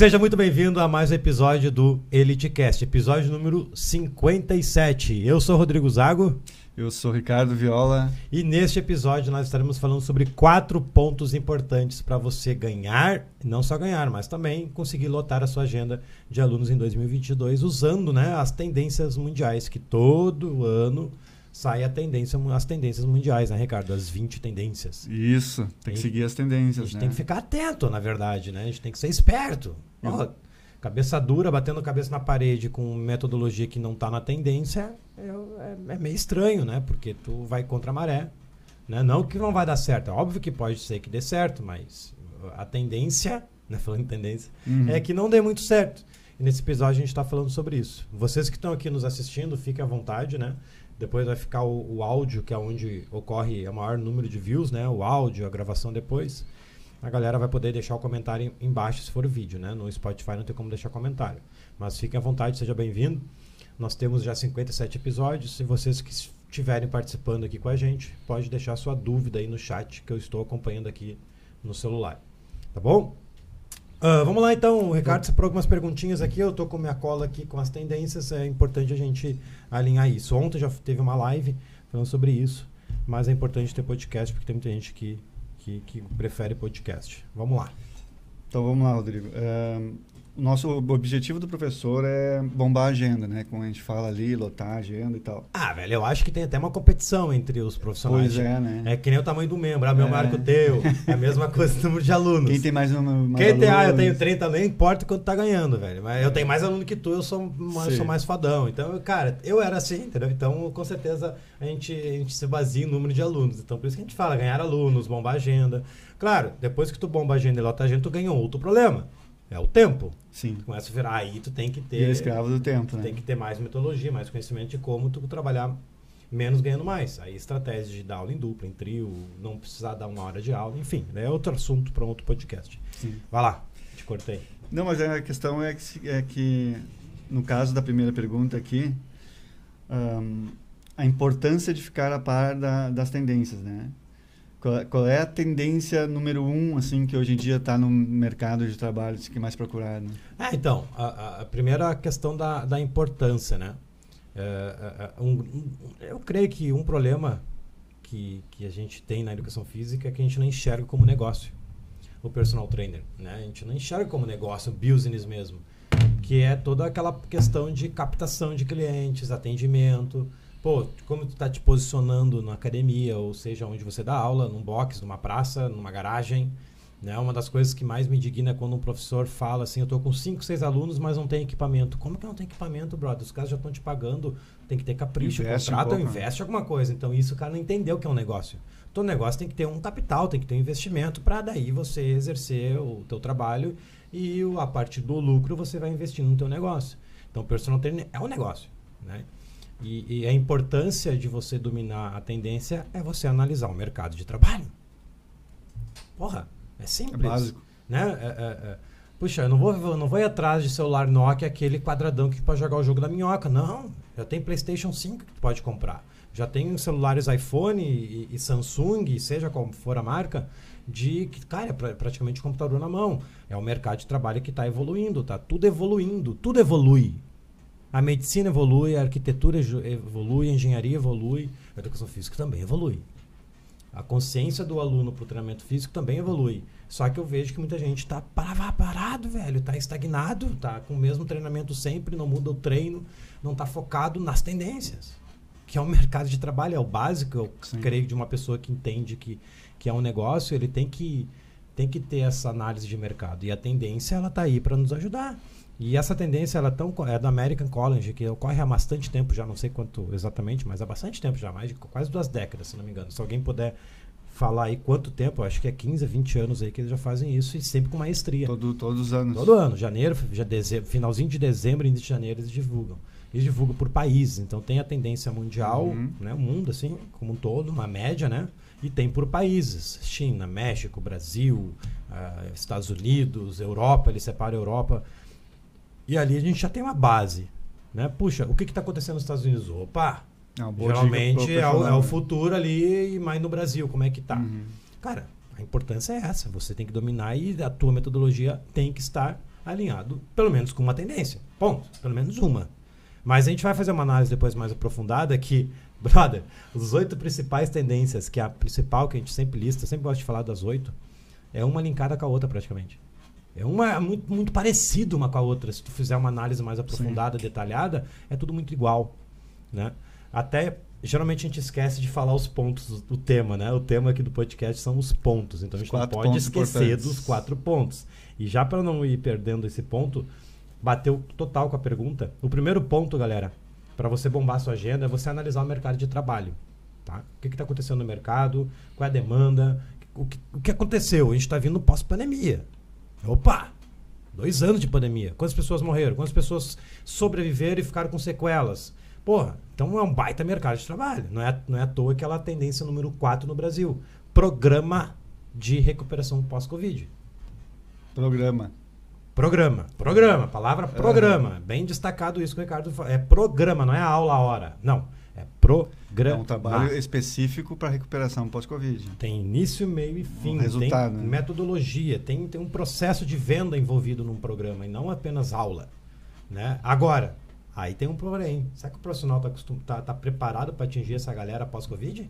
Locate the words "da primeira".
137.74-138.12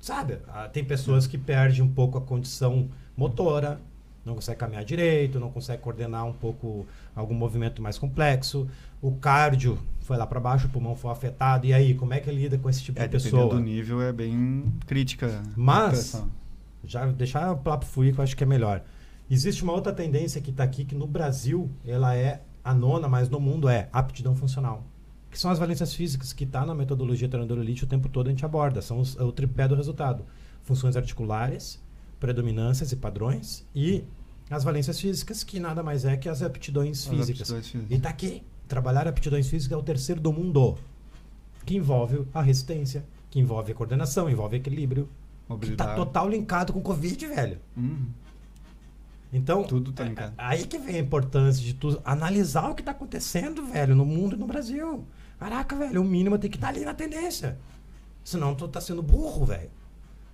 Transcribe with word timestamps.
Sabe? 0.00 0.38
Ah, 0.48 0.68
tem 0.68 0.84
pessoas 0.84 1.26
que 1.26 1.38
perdem 1.38 1.82
um 1.82 1.88
pouco 1.88 2.18
a 2.18 2.20
condição 2.20 2.88
motora, 3.16 3.80
não 4.24 4.34
consegue 4.34 4.58
caminhar 4.58 4.84
direito, 4.84 5.38
não 5.38 5.50
consegue 5.50 5.80
coordenar 5.80 6.26
um 6.26 6.32
pouco 6.32 6.84
algum 7.14 7.34
movimento 7.34 7.80
mais 7.80 7.96
complexo. 7.96 8.68
O 9.00 9.12
cardio 9.12 9.78
foi 10.00 10.16
lá 10.16 10.26
para 10.26 10.38
baixo, 10.38 10.66
o 10.66 10.70
pulmão 10.70 10.94
foi 10.94 11.10
afetado. 11.10 11.66
E 11.66 11.72
aí, 11.72 11.94
como 11.94 12.14
é 12.14 12.20
que 12.20 12.30
ele 12.30 12.42
lida 12.42 12.58
com 12.58 12.70
esse 12.70 12.82
tipo 12.82 13.00
é, 13.00 13.02
de 13.04 13.10
pessoa? 13.10 13.54
do 13.54 13.60
nível 13.60 14.00
é 14.00 14.12
bem 14.12 14.72
crítica. 14.86 15.42
Mas, 15.56 16.22
já 16.84 17.06
deixar 17.06 17.52
o 17.52 17.56
papo 17.56 17.84
fluir 17.84 18.14
que 18.14 18.20
eu 18.20 18.24
acho 18.24 18.36
que 18.36 18.44
é 18.44 18.46
melhor. 18.46 18.82
Existe 19.28 19.64
uma 19.64 19.72
outra 19.72 19.92
tendência 19.92 20.40
que 20.40 20.50
está 20.50 20.62
aqui, 20.62 20.84
que 20.84 20.94
no 20.94 21.06
Brasil 21.06 21.68
ela 21.84 22.14
é 22.14 22.42
a 22.62 22.72
nona, 22.72 23.08
mas 23.08 23.28
no 23.28 23.40
mundo 23.40 23.68
é 23.68 23.88
aptidão 23.92 24.34
funcional. 24.36 24.84
Que 25.30 25.38
são 25.38 25.50
as 25.50 25.58
valências 25.58 25.92
físicas 25.92 26.32
que 26.32 26.44
está 26.44 26.64
na 26.64 26.74
metodologia 26.74 27.28
treinador 27.28 27.58
elite 27.58 27.84
o 27.84 27.86
tempo 27.86 28.08
todo 28.08 28.28
a 28.28 28.30
gente 28.30 28.44
aborda. 28.44 28.80
São 28.80 29.00
os, 29.00 29.16
é 29.16 29.22
o 29.22 29.32
tripé 29.32 29.66
do 29.66 29.74
resultado. 29.74 30.24
Funções 30.62 30.96
articulares, 30.96 31.82
predominâncias 32.20 32.92
e 32.92 32.96
padrões 32.96 33.66
e 33.74 34.04
as 34.48 34.62
valências 34.62 35.00
físicas, 35.00 35.42
que 35.42 35.58
nada 35.58 35.82
mais 35.82 36.04
é 36.04 36.16
que 36.16 36.28
as 36.28 36.42
aptidões 36.42 37.00
as 37.00 37.06
físicas. 37.06 37.50
Aptidões 37.50 37.68
físicas. 37.68 37.98
E 37.98 38.00
tá 38.00 38.08
aqui. 38.08 38.42
Trabalhar 38.68 39.06
aptidões 39.06 39.48
físicas 39.48 39.76
é 39.76 39.80
o 39.80 39.82
terceiro 39.82 40.20
do 40.20 40.32
mundo. 40.32 40.76
Que 41.64 41.76
envolve 41.76 42.26
a 42.32 42.42
resistência, 42.42 43.04
que 43.30 43.40
envolve 43.40 43.72
a 43.72 43.74
coordenação, 43.74 44.28
envolve 44.28 44.56
equilíbrio. 44.56 45.08
Mobilidade. 45.48 45.90
Que 45.90 45.96
tá 45.96 46.04
total 46.04 46.28
linkado 46.28 46.72
com 46.72 46.78
o 46.78 46.82
Covid, 46.82 47.26
velho. 47.26 47.58
Uhum. 47.76 48.06
Então, 49.32 49.64
Tudo 49.64 49.92
tá 49.92 50.04
linkado. 50.04 50.34
aí 50.38 50.66
que 50.66 50.78
vem 50.78 50.96
a 50.96 51.00
importância 51.00 51.62
de 51.62 51.74
tu 51.74 52.00
analisar 52.04 52.70
o 52.70 52.74
que 52.74 52.82
tá 52.82 52.92
acontecendo, 52.92 53.64
velho, 53.66 53.94
no 53.94 54.04
mundo 54.04 54.36
e 54.36 54.38
no 54.38 54.46
Brasil. 54.46 55.04
Caraca, 55.38 55.76
velho, 55.76 56.00
o 56.00 56.04
mínimo 56.04 56.38
tem 56.38 56.50
que 56.50 56.56
estar 56.56 56.68
tá 56.68 56.72
ali 56.72 56.84
na 56.84 56.94
tendência. 56.94 57.58
Senão 58.24 58.54
tu 58.54 58.66
tá 58.66 58.80
sendo 58.80 59.02
burro, 59.02 59.44
velho. 59.44 59.70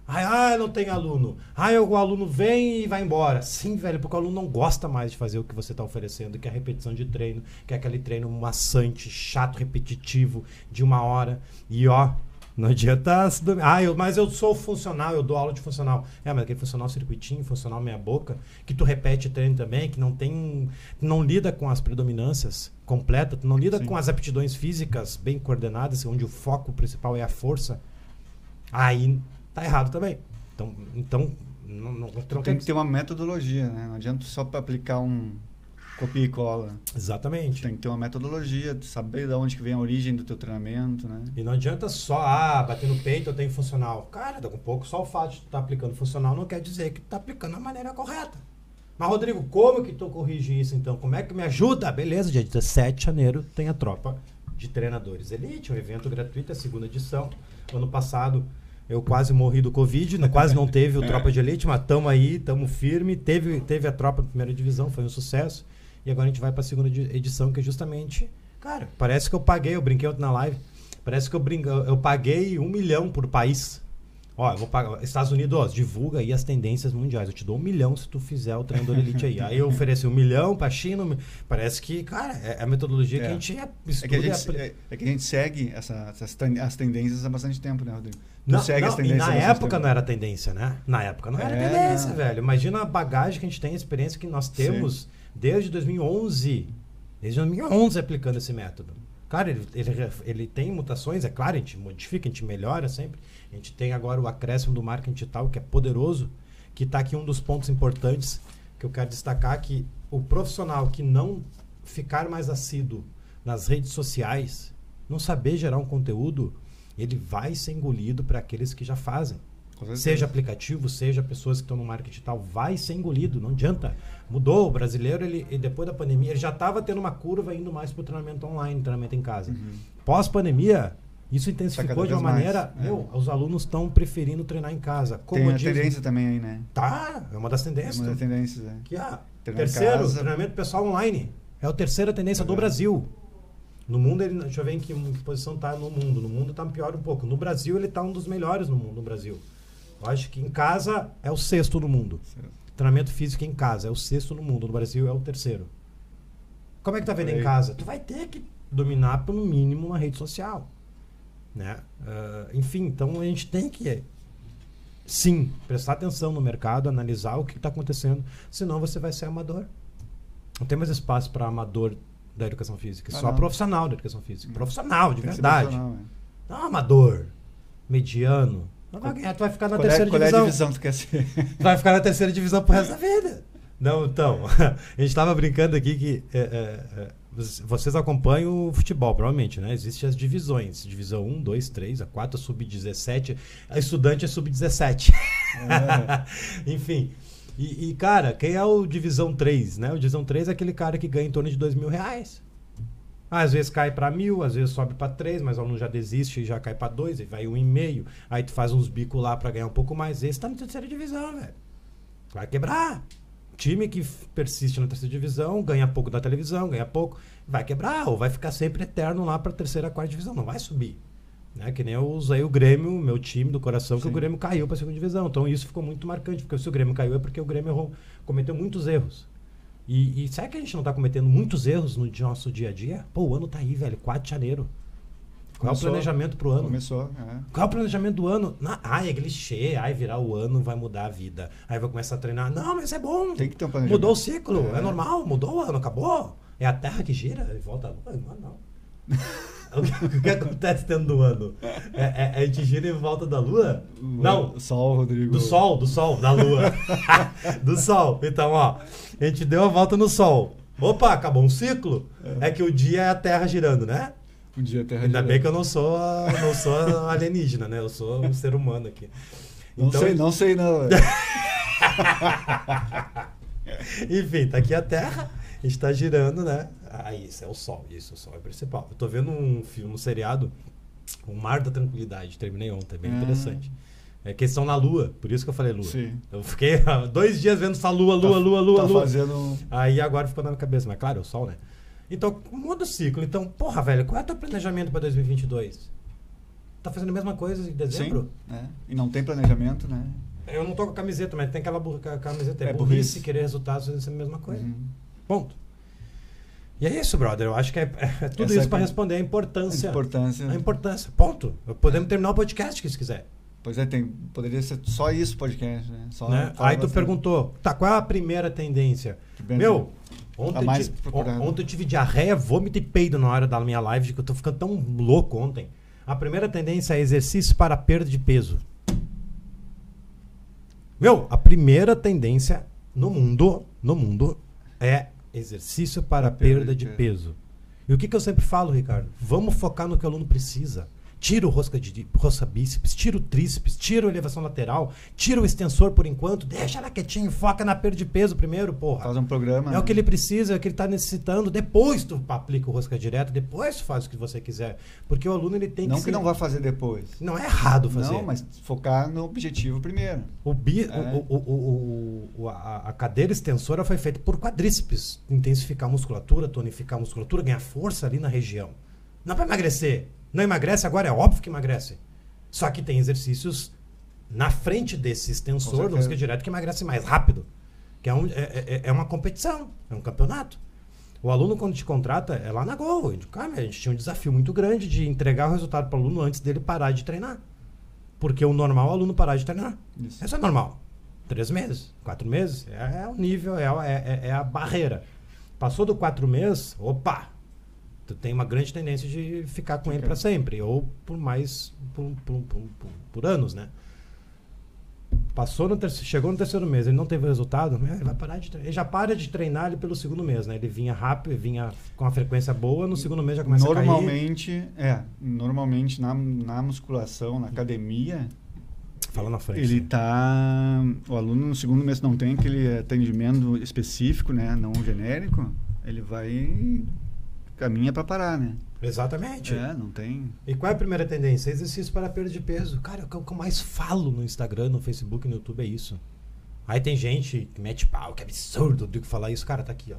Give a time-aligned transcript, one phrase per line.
[0.06, 1.36] Ah, não tem aluno.
[1.54, 3.40] Ah, o aluno vem e vai embora.
[3.40, 6.38] Sim, velho, porque o aluno não gosta mais de fazer o que você está oferecendo,
[6.38, 11.02] que é a repetição de treino, que é aquele treino maçante, chato, repetitivo, de uma
[11.02, 11.40] hora.
[11.70, 12.12] E ó,
[12.56, 13.28] não adianta.
[13.62, 16.06] Ah, eu, mas eu sou funcional, eu dou aula de funcional.
[16.24, 20.12] É, mas aquele funcional circuitinho, funcional meia boca, que tu repete treino também, que não
[20.12, 20.68] tem.
[21.00, 23.86] não lida com as predominâncias completas, não lida Sim.
[23.86, 27.80] com as aptidões físicas bem coordenadas, onde o foco principal é a força.
[28.70, 29.20] Aí
[29.54, 30.18] tá errado também.
[30.54, 31.32] Então, então
[31.66, 33.86] não, não, não tem que ter uma metodologia, né?
[33.86, 35.32] Não adianta só para aplicar um
[35.98, 36.74] copia e cola.
[36.94, 37.62] Exatamente.
[37.62, 41.06] Tem que ter uma metodologia, saber de onde que vem a origem do teu treinamento,
[41.06, 41.24] né?
[41.36, 44.08] E não adianta só, ah, bater no peito eu tenho funcional.
[44.10, 46.60] Cara, daqui a pouco só o fato de tu estar tá aplicando funcional não quer
[46.60, 48.38] dizer que tu tá aplicando da maneira correta.
[48.98, 50.96] Mas, Rodrigo, como que tu corrige isso então?
[50.96, 51.90] Como é que me ajuda?
[51.90, 54.16] Beleza, dia 17 de janeiro tem a tropa
[54.56, 57.30] de treinadores Elite, um evento gratuito, a segunda edição.
[57.72, 58.44] Ano passado
[58.92, 60.28] eu quase morri do Covid, né?
[60.28, 63.16] quase não teve o Tropa de Elite, mas estamos aí, estamos firme.
[63.16, 65.66] Teve, teve a Tropa da primeira divisão, foi um sucesso.
[66.04, 68.28] E agora a gente vai para a segunda edição, que é justamente.
[68.60, 70.56] Cara, parece que eu paguei, eu brinquei ontem na live.
[71.04, 73.81] Parece que eu, brinco, eu paguei um milhão por país
[74.36, 75.02] Ó, eu vou pagar.
[75.02, 77.28] Estados Unidos, ó, divulga aí as tendências mundiais.
[77.28, 79.40] Eu te dou um milhão se tu fizer o treinador elite aí.
[79.40, 81.16] Aí eu ofereci um milhão pra China.
[81.46, 83.20] Parece que, cara, é a metodologia é.
[83.20, 84.06] que a gente estuda.
[84.06, 87.28] É que a gente, é, é que a gente segue essa, essas, as tendências há
[87.28, 88.16] bastante tempo, né, Rodrigo?
[88.16, 89.28] Tu não, segue não, as tendências.
[89.28, 90.76] Na época não era tendência, né?
[90.86, 92.16] Na época não era é, tendência, não.
[92.16, 92.38] velho.
[92.38, 95.08] Imagina a bagagem que a gente tem, a experiência que nós temos Sim.
[95.34, 96.66] desde 2011.
[97.20, 98.94] Desde 2011 aplicando esse método.
[99.32, 103.18] Cara, ele, ele, ele tem mutações, é claro, a gente modifica, a gente melhora sempre.
[103.50, 106.30] A gente tem agora o acréscimo do marketing digital, que é poderoso,
[106.74, 108.42] que está aqui um dos pontos importantes
[108.78, 111.42] que eu quero destacar, que o profissional que não
[111.82, 113.06] ficar mais assíduo
[113.42, 114.74] nas redes sociais,
[115.08, 116.52] não saber gerar um conteúdo,
[116.98, 119.40] ele vai ser engolido para aqueles que já fazem.
[119.94, 123.96] Seja aplicativo, seja pessoas que estão no marketing digital, vai ser engolido, não adianta.
[124.30, 127.72] Mudou, o brasileiro, ele, ele depois da pandemia, ele já estava tendo uma curva indo
[127.72, 129.50] mais para o treinamento online, treinamento em casa.
[129.50, 129.72] Uhum.
[130.04, 130.96] Pós-pandemia,
[131.32, 132.72] isso intensificou de uma maneira.
[132.74, 133.16] Mais, meu, é.
[133.16, 135.18] os alunos estão preferindo treinar em casa.
[135.18, 136.60] Tem a tendência também aí, né?
[136.74, 137.98] Tá, é uma das tendências.
[137.98, 138.76] É uma das tendências, é.
[138.84, 141.32] Que, ah, terceiro, treinamento pessoal online.
[141.60, 142.46] É a terceira tendência é.
[142.46, 143.08] do Brasil.
[143.88, 146.20] No mundo, ele, deixa eu ver em que, em que posição está no mundo.
[146.20, 147.26] No mundo está pior um pouco.
[147.26, 149.38] No Brasil, ele está um dos melhores no mundo, no Brasil.
[150.02, 152.20] Eu acho que em casa é o sexto no mundo.
[152.24, 152.50] Certo.
[152.76, 154.66] Treinamento físico em casa é o sexto no mundo.
[154.66, 155.68] No Brasil é o terceiro.
[156.82, 157.74] Como é que tá vendo em casa?
[157.74, 160.68] Tu vai ter que dominar pelo mínimo uma rede social.
[161.54, 161.78] Né?
[162.04, 164.02] Ah, enfim, então a gente tem que
[165.06, 169.66] sim prestar atenção no mercado, analisar o que está acontecendo, senão você vai ser amador.
[170.58, 171.94] Não tem mais espaço para amador
[172.36, 173.34] da educação física, Ah, só não.
[173.36, 174.52] profissional da educação física.
[174.52, 175.66] Profissional, de Tem verdade.
[175.68, 176.04] profissional, né?
[176.48, 177.26] Não amador,
[177.88, 178.68] mediano.
[178.92, 180.44] Não vai ganhar, tu vai ficar na Qual, é, terceira qual é a divisão.
[180.44, 181.26] divisão que tu quer ser?
[181.56, 183.42] Tu vai ficar na terceira divisão pro resto da vida.
[183.80, 184.42] Não, então,
[184.96, 187.08] a gente tava brincando aqui que é, é, é,
[187.64, 189.72] vocês acompanham o futebol, provavelmente, né?
[189.72, 190.84] Existem as divisões.
[190.84, 193.36] Divisão 1, 2, 3, a 4, a sub-17.
[193.70, 195.12] A estudante é sub-17.
[196.66, 197.10] Enfim.
[197.58, 199.92] E, e, cara, quem é o Divisão 3, né?
[199.92, 202.42] O Divisão 3 é aquele cara que ganha em torno de dois mil reais.
[203.34, 206.42] Às vezes cai para mil, às vezes sobe para três, mas o aluno já desiste
[206.42, 208.04] e já cai para dois, e vai um e meio.
[208.28, 210.22] Aí tu faz uns bicos lá para ganhar um pouco mais.
[210.22, 211.54] Esse tá na terceira divisão, velho.
[212.34, 213.02] Vai quebrar.
[213.56, 218.18] Time que persiste na terceira divisão, ganha pouco da televisão, ganha pouco, vai quebrar, ou
[218.18, 220.98] vai ficar sempre eterno lá para terceira, quarta divisão, não vai subir.
[221.56, 221.72] Né?
[221.72, 224.10] Que nem eu usei o Grêmio, meu time do coração, que Sim.
[224.10, 225.26] o Grêmio caiu para segunda divisão.
[225.26, 227.92] Então isso ficou muito marcante, porque se o Grêmio caiu é porque o Grêmio errou,
[228.26, 229.26] cometeu muitos erros.
[229.86, 232.72] E, e será que a gente não tá cometendo muitos erros no nosso dia a
[232.72, 233.04] dia?
[233.12, 234.68] Pô, o ano tá aí, velho, 4 de janeiro.
[235.58, 236.64] Qual é o planejamento pro ano?
[236.64, 237.38] Começou, é.
[237.52, 238.56] Qual é o planejamento do ano?
[238.60, 239.76] Na, ai, é clichê.
[239.80, 241.50] Ai, virar o ano vai mudar a vida.
[241.68, 242.50] Aí vai começar a treinar.
[242.52, 243.34] Não, mas é bom.
[243.34, 244.00] Tem que ter um planejamento.
[244.00, 244.70] Mudou o ciclo.
[244.74, 244.78] É.
[244.78, 244.80] É.
[244.80, 245.24] normal.
[245.24, 245.78] Mudou o ano.
[245.78, 246.36] Acabou.
[246.58, 247.94] É a Terra que gira e volta.
[248.06, 248.56] Não, não.
[249.76, 251.54] o, que, o que acontece dentro do ano?
[251.94, 253.82] É, é- a gente gira em volta da Lua?
[254.00, 254.58] Não.
[254.58, 255.32] Sol, Rodrigo.
[255.32, 256.72] Do Sol, do Sol, da Lua.
[257.62, 258.20] do Sol.
[258.22, 258.78] Então, ó,
[259.20, 260.56] a gente deu a volta no Sol.
[260.80, 262.08] Opa, acabou um ciclo.
[262.40, 264.12] É que o dia é a Terra girando, né?
[264.56, 265.28] Um dia a Terra Ainda gira.
[265.32, 265.96] bem que eu não sou,
[266.40, 267.78] não sou alienígena, né?
[267.78, 269.08] Eu sou um ser humano aqui.
[269.76, 270.80] Não Então, sei, não sei não.
[274.10, 275.30] Enfim, tá aqui a Terra,
[275.62, 276.68] a gente tá girando, né?
[276.92, 278.86] Ah, isso é o Sol, isso, o Sol é o principal.
[278.90, 280.52] Eu tô vendo um filme, um seriado,
[281.26, 283.16] O Mar da Tranquilidade, terminei ontem, bem Ah.
[283.16, 283.70] interessante.
[284.24, 285.82] É questão na Lua, por isso que eu falei Lua.
[285.84, 286.12] Sim.
[286.30, 286.76] Eu fiquei
[287.12, 289.00] dois dias vendo essa Lua, Lua, Tá- Lua, Lua, tá Lua.
[289.00, 291.56] fazendo Aí agora ficou na minha cabeça, mas claro, é o Sol, né?
[292.10, 293.22] Então, muda o ciclo.
[293.22, 295.90] Então, porra, velho, qual é o teu planejamento pra 2022?
[296.82, 298.30] Tá fazendo a mesma coisa em dezembro?
[298.48, 298.64] Sim, é.
[298.88, 300.04] E não tem planejamento, né?
[300.46, 301.80] Eu não tô com a camiseta, mas tem aquela
[302.20, 302.64] camiseta.
[302.64, 303.20] É, É burrice, burrice.
[303.20, 304.62] querer resultados fazendo a mesma coisa.
[304.62, 304.74] Uhum.
[305.26, 305.54] Ponto.
[306.82, 307.46] E é isso, brother.
[307.46, 307.82] Eu acho que é,
[308.22, 309.88] é tudo Essa isso é para responder a importância.
[309.88, 310.50] A importância.
[310.50, 311.12] A importância.
[311.16, 311.54] Ponto.
[311.80, 313.24] Podemos terminar o podcast se quiser.
[313.62, 316.08] Pois é, tem, poderia ser só isso o podcast, né?
[316.10, 316.52] Só né?
[316.58, 319.16] Aí tu perguntou, tá, qual é a primeira tendência?
[319.48, 319.92] Meu,
[320.36, 321.40] ontem, mais ti- procurada.
[321.40, 324.24] on- ontem eu tive diarreia, vômito e peido na hora da minha live, que eu
[324.24, 325.68] tô ficando tão louco ontem.
[326.04, 328.58] A primeira tendência é exercício para perda de peso.
[331.00, 334.36] Meu, a primeira tendência no mundo, no mundo,
[334.80, 337.34] é exercício para perda de peso.
[337.88, 339.08] E o que, que eu sempre falo, Ricardo?
[339.20, 340.88] Vamos focar no que o aluno precisa.
[341.22, 345.44] Tira o rosca, de, rosca bíceps, tira o tríceps, tira a elevação lateral, tira o
[345.46, 349.04] extensor por enquanto, deixa ela quietinho, foca na perda de peso primeiro, porra.
[349.04, 349.72] Faz um programa.
[349.72, 351.48] É o que ele precisa, é o que ele está necessitando.
[351.48, 354.78] Depois tu aplica o rosca direto, depois tu faz o que você quiser.
[355.06, 357.04] Porque o aluno ele tem Não que que ser- não vá fazer depois.
[357.20, 358.14] Não é errado fazer.
[358.14, 360.24] Não, mas focar no objetivo primeiro.
[360.42, 360.98] O bi, É.
[361.28, 365.22] o, o, o, a, a cadeira extensora foi feita por quadríceps.
[365.30, 368.70] Intensificar a musculatura, tonificar a musculatura, ganhar força ali na região.
[369.24, 370.08] Não para emagrecer.
[370.32, 371.98] Não emagrece agora, é óbvio que emagrece.
[372.50, 373.72] Só que tem exercícios
[374.30, 377.44] na frente desse extensor do rosca direto que emagrece mais rápido.
[378.02, 380.58] Que é, um, é, é- é uma competição, é um campeonato.
[381.22, 383.10] O aluno, quando te contrata, é lá na Gol.
[383.10, 385.98] A gente, cara, a gente tinha um desafio muito grande de entregar o resultado para
[385.98, 387.38] o aluno antes dele parar de treinar.
[388.18, 389.76] Porque o normal é o aluno parar de treinar.
[390.00, 390.24] Isso.
[390.24, 390.80] Isso é normal.
[391.28, 395.04] Três meses, quatro meses, é, é o nível, é, a- é, é- é a barreira.
[395.58, 397.28] Passou do quatro meses, opa,
[398.14, 402.12] tu tem uma grande tendência de ficar com ele para sempre, ou por mais, por,
[402.24, 402.62] por, por,
[403.12, 403.68] por- anos, né?
[405.34, 408.38] Passou no terceiro, chegou no terceiro mês, ele não teve resultado, né, ele vai parar
[408.38, 408.66] de treinar.
[408.66, 410.56] Ele já para de treinar ele pelo segundo mês, né?
[410.56, 413.86] Ele vinha rápido, vinha com a frequência boa, no segundo mês já começa a cair.
[413.86, 418.26] Normalmente, é, normalmente na, na musculação, na academia,
[419.12, 419.60] Fala na frente.
[419.60, 419.86] ele né?
[419.88, 425.52] tá, o aluno no segundo mês não tem aquele atendimento específico, né, não genérico,
[425.84, 426.82] ele vai
[427.62, 428.56] caminha para parar, né?
[428.82, 429.54] Exatamente.
[429.54, 430.32] É, não tem.
[430.46, 431.50] E qual é a primeira tendência?
[431.50, 432.80] Exercício para perda de peso.
[432.80, 435.60] Cara, o que eu- o que eu mais falo no Instagram, no Facebook, no YouTube
[435.62, 435.98] é isso.
[436.66, 439.46] Aí tem gente que mete pau, que absurdo de falar isso.
[439.46, 439.98] Cara, tá aqui, ó.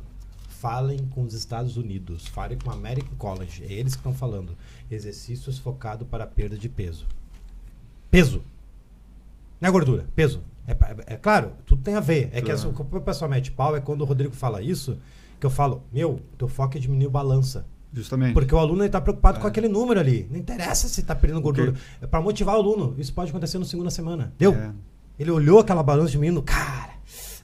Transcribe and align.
Falem 0.49 0.97
com 1.09 1.23
os 1.23 1.33
Estados 1.33 1.75
Unidos, 1.77 2.25
falem 2.27 2.57
com 2.57 2.69
a 2.69 2.73
American 2.73 3.15
College. 3.17 3.63
É 3.63 3.71
eles 3.73 3.93
que 3.95 3.99
estão 3.99 4.13
falando. 4.13 4.55
Exercícios 4.89 5.57
focados 5.57 6.07
para 6.07 6.25
perda 6.27 6.57
de 6.57 6.69
peso. 6.69 7.05
Peso. 8.11 8.41
Não 9.59 9.69
é 9.69 9.71
gordura, 9.71 10.05
peso. 10.15 10.41
É, 10.67 10.71
é- 10.71 11.13
é 11.13 11.17
claro, 11.17 11.51
tudo 11.65 11.81
tem 11.81 11.95
a 11.95 11.99
ver. 11.99 12.29
É 12.31 12.41
que 12.41 12.51
Claro. 12.53 12.69
o 12.69 12.73
que 12.85 12.95
o 12.97 13.01
pessoal 13.01 13.29
mete 13.29 13.51
pau 13.51 13.75
é 13.75 13.81
quando 13.81 14.01
o 14.01 14.05
Rodrigo 14.05 14.33
fala 14.33 14.61
isso. 14.61 14.97
Que 15.43 15.47
eu 15.47 15.51
falo, 15.51 15.83
meu, 15.91 16.21
teu 16.37 16.47
foco 16.47 16.77
é 16.77 16.79
diminuir 16.79 17.07
o 17.07 17.09
balança. 17.09 17.65
Justamente. 17.91 18.33
Porque 18.33 18.55
o 18.55 18.57
aluno 18.57 18.81
está 18.85 19.01
preocupado 19.01 19.39
É. 19.39 19.41
com 19.41 19.47
aquele 19.47 19.67
número 19.67 19.99
ali. 19.99 20.25
Não 20.31 20.37
interessa 20.39 20.87
se 20.87 21.01
está 21.01 21.13
perdendo 21.13 21.41
gordura. 21.41 21.73
É 22.01 22.07
para 22.07 22.21
motivar 22.21 22.55
o 22.55 22.59
aluno. 22.59 22.95
Isso 22.97 23.13
pode 23.13 23.29
acontecer 23.29 23.59
na 23.59 23.65
segunda 23.65 23.89
semana. 23.89 24.33
Deu? 24.39 24.53
É, 24.53 24.71
Ele 25.19 25.29
olhou 25.31 25.59
aquela 25.59 25.83
balança 25.83 26.11
diminuindo, 26.11 26.41
cara, 26.41 26.93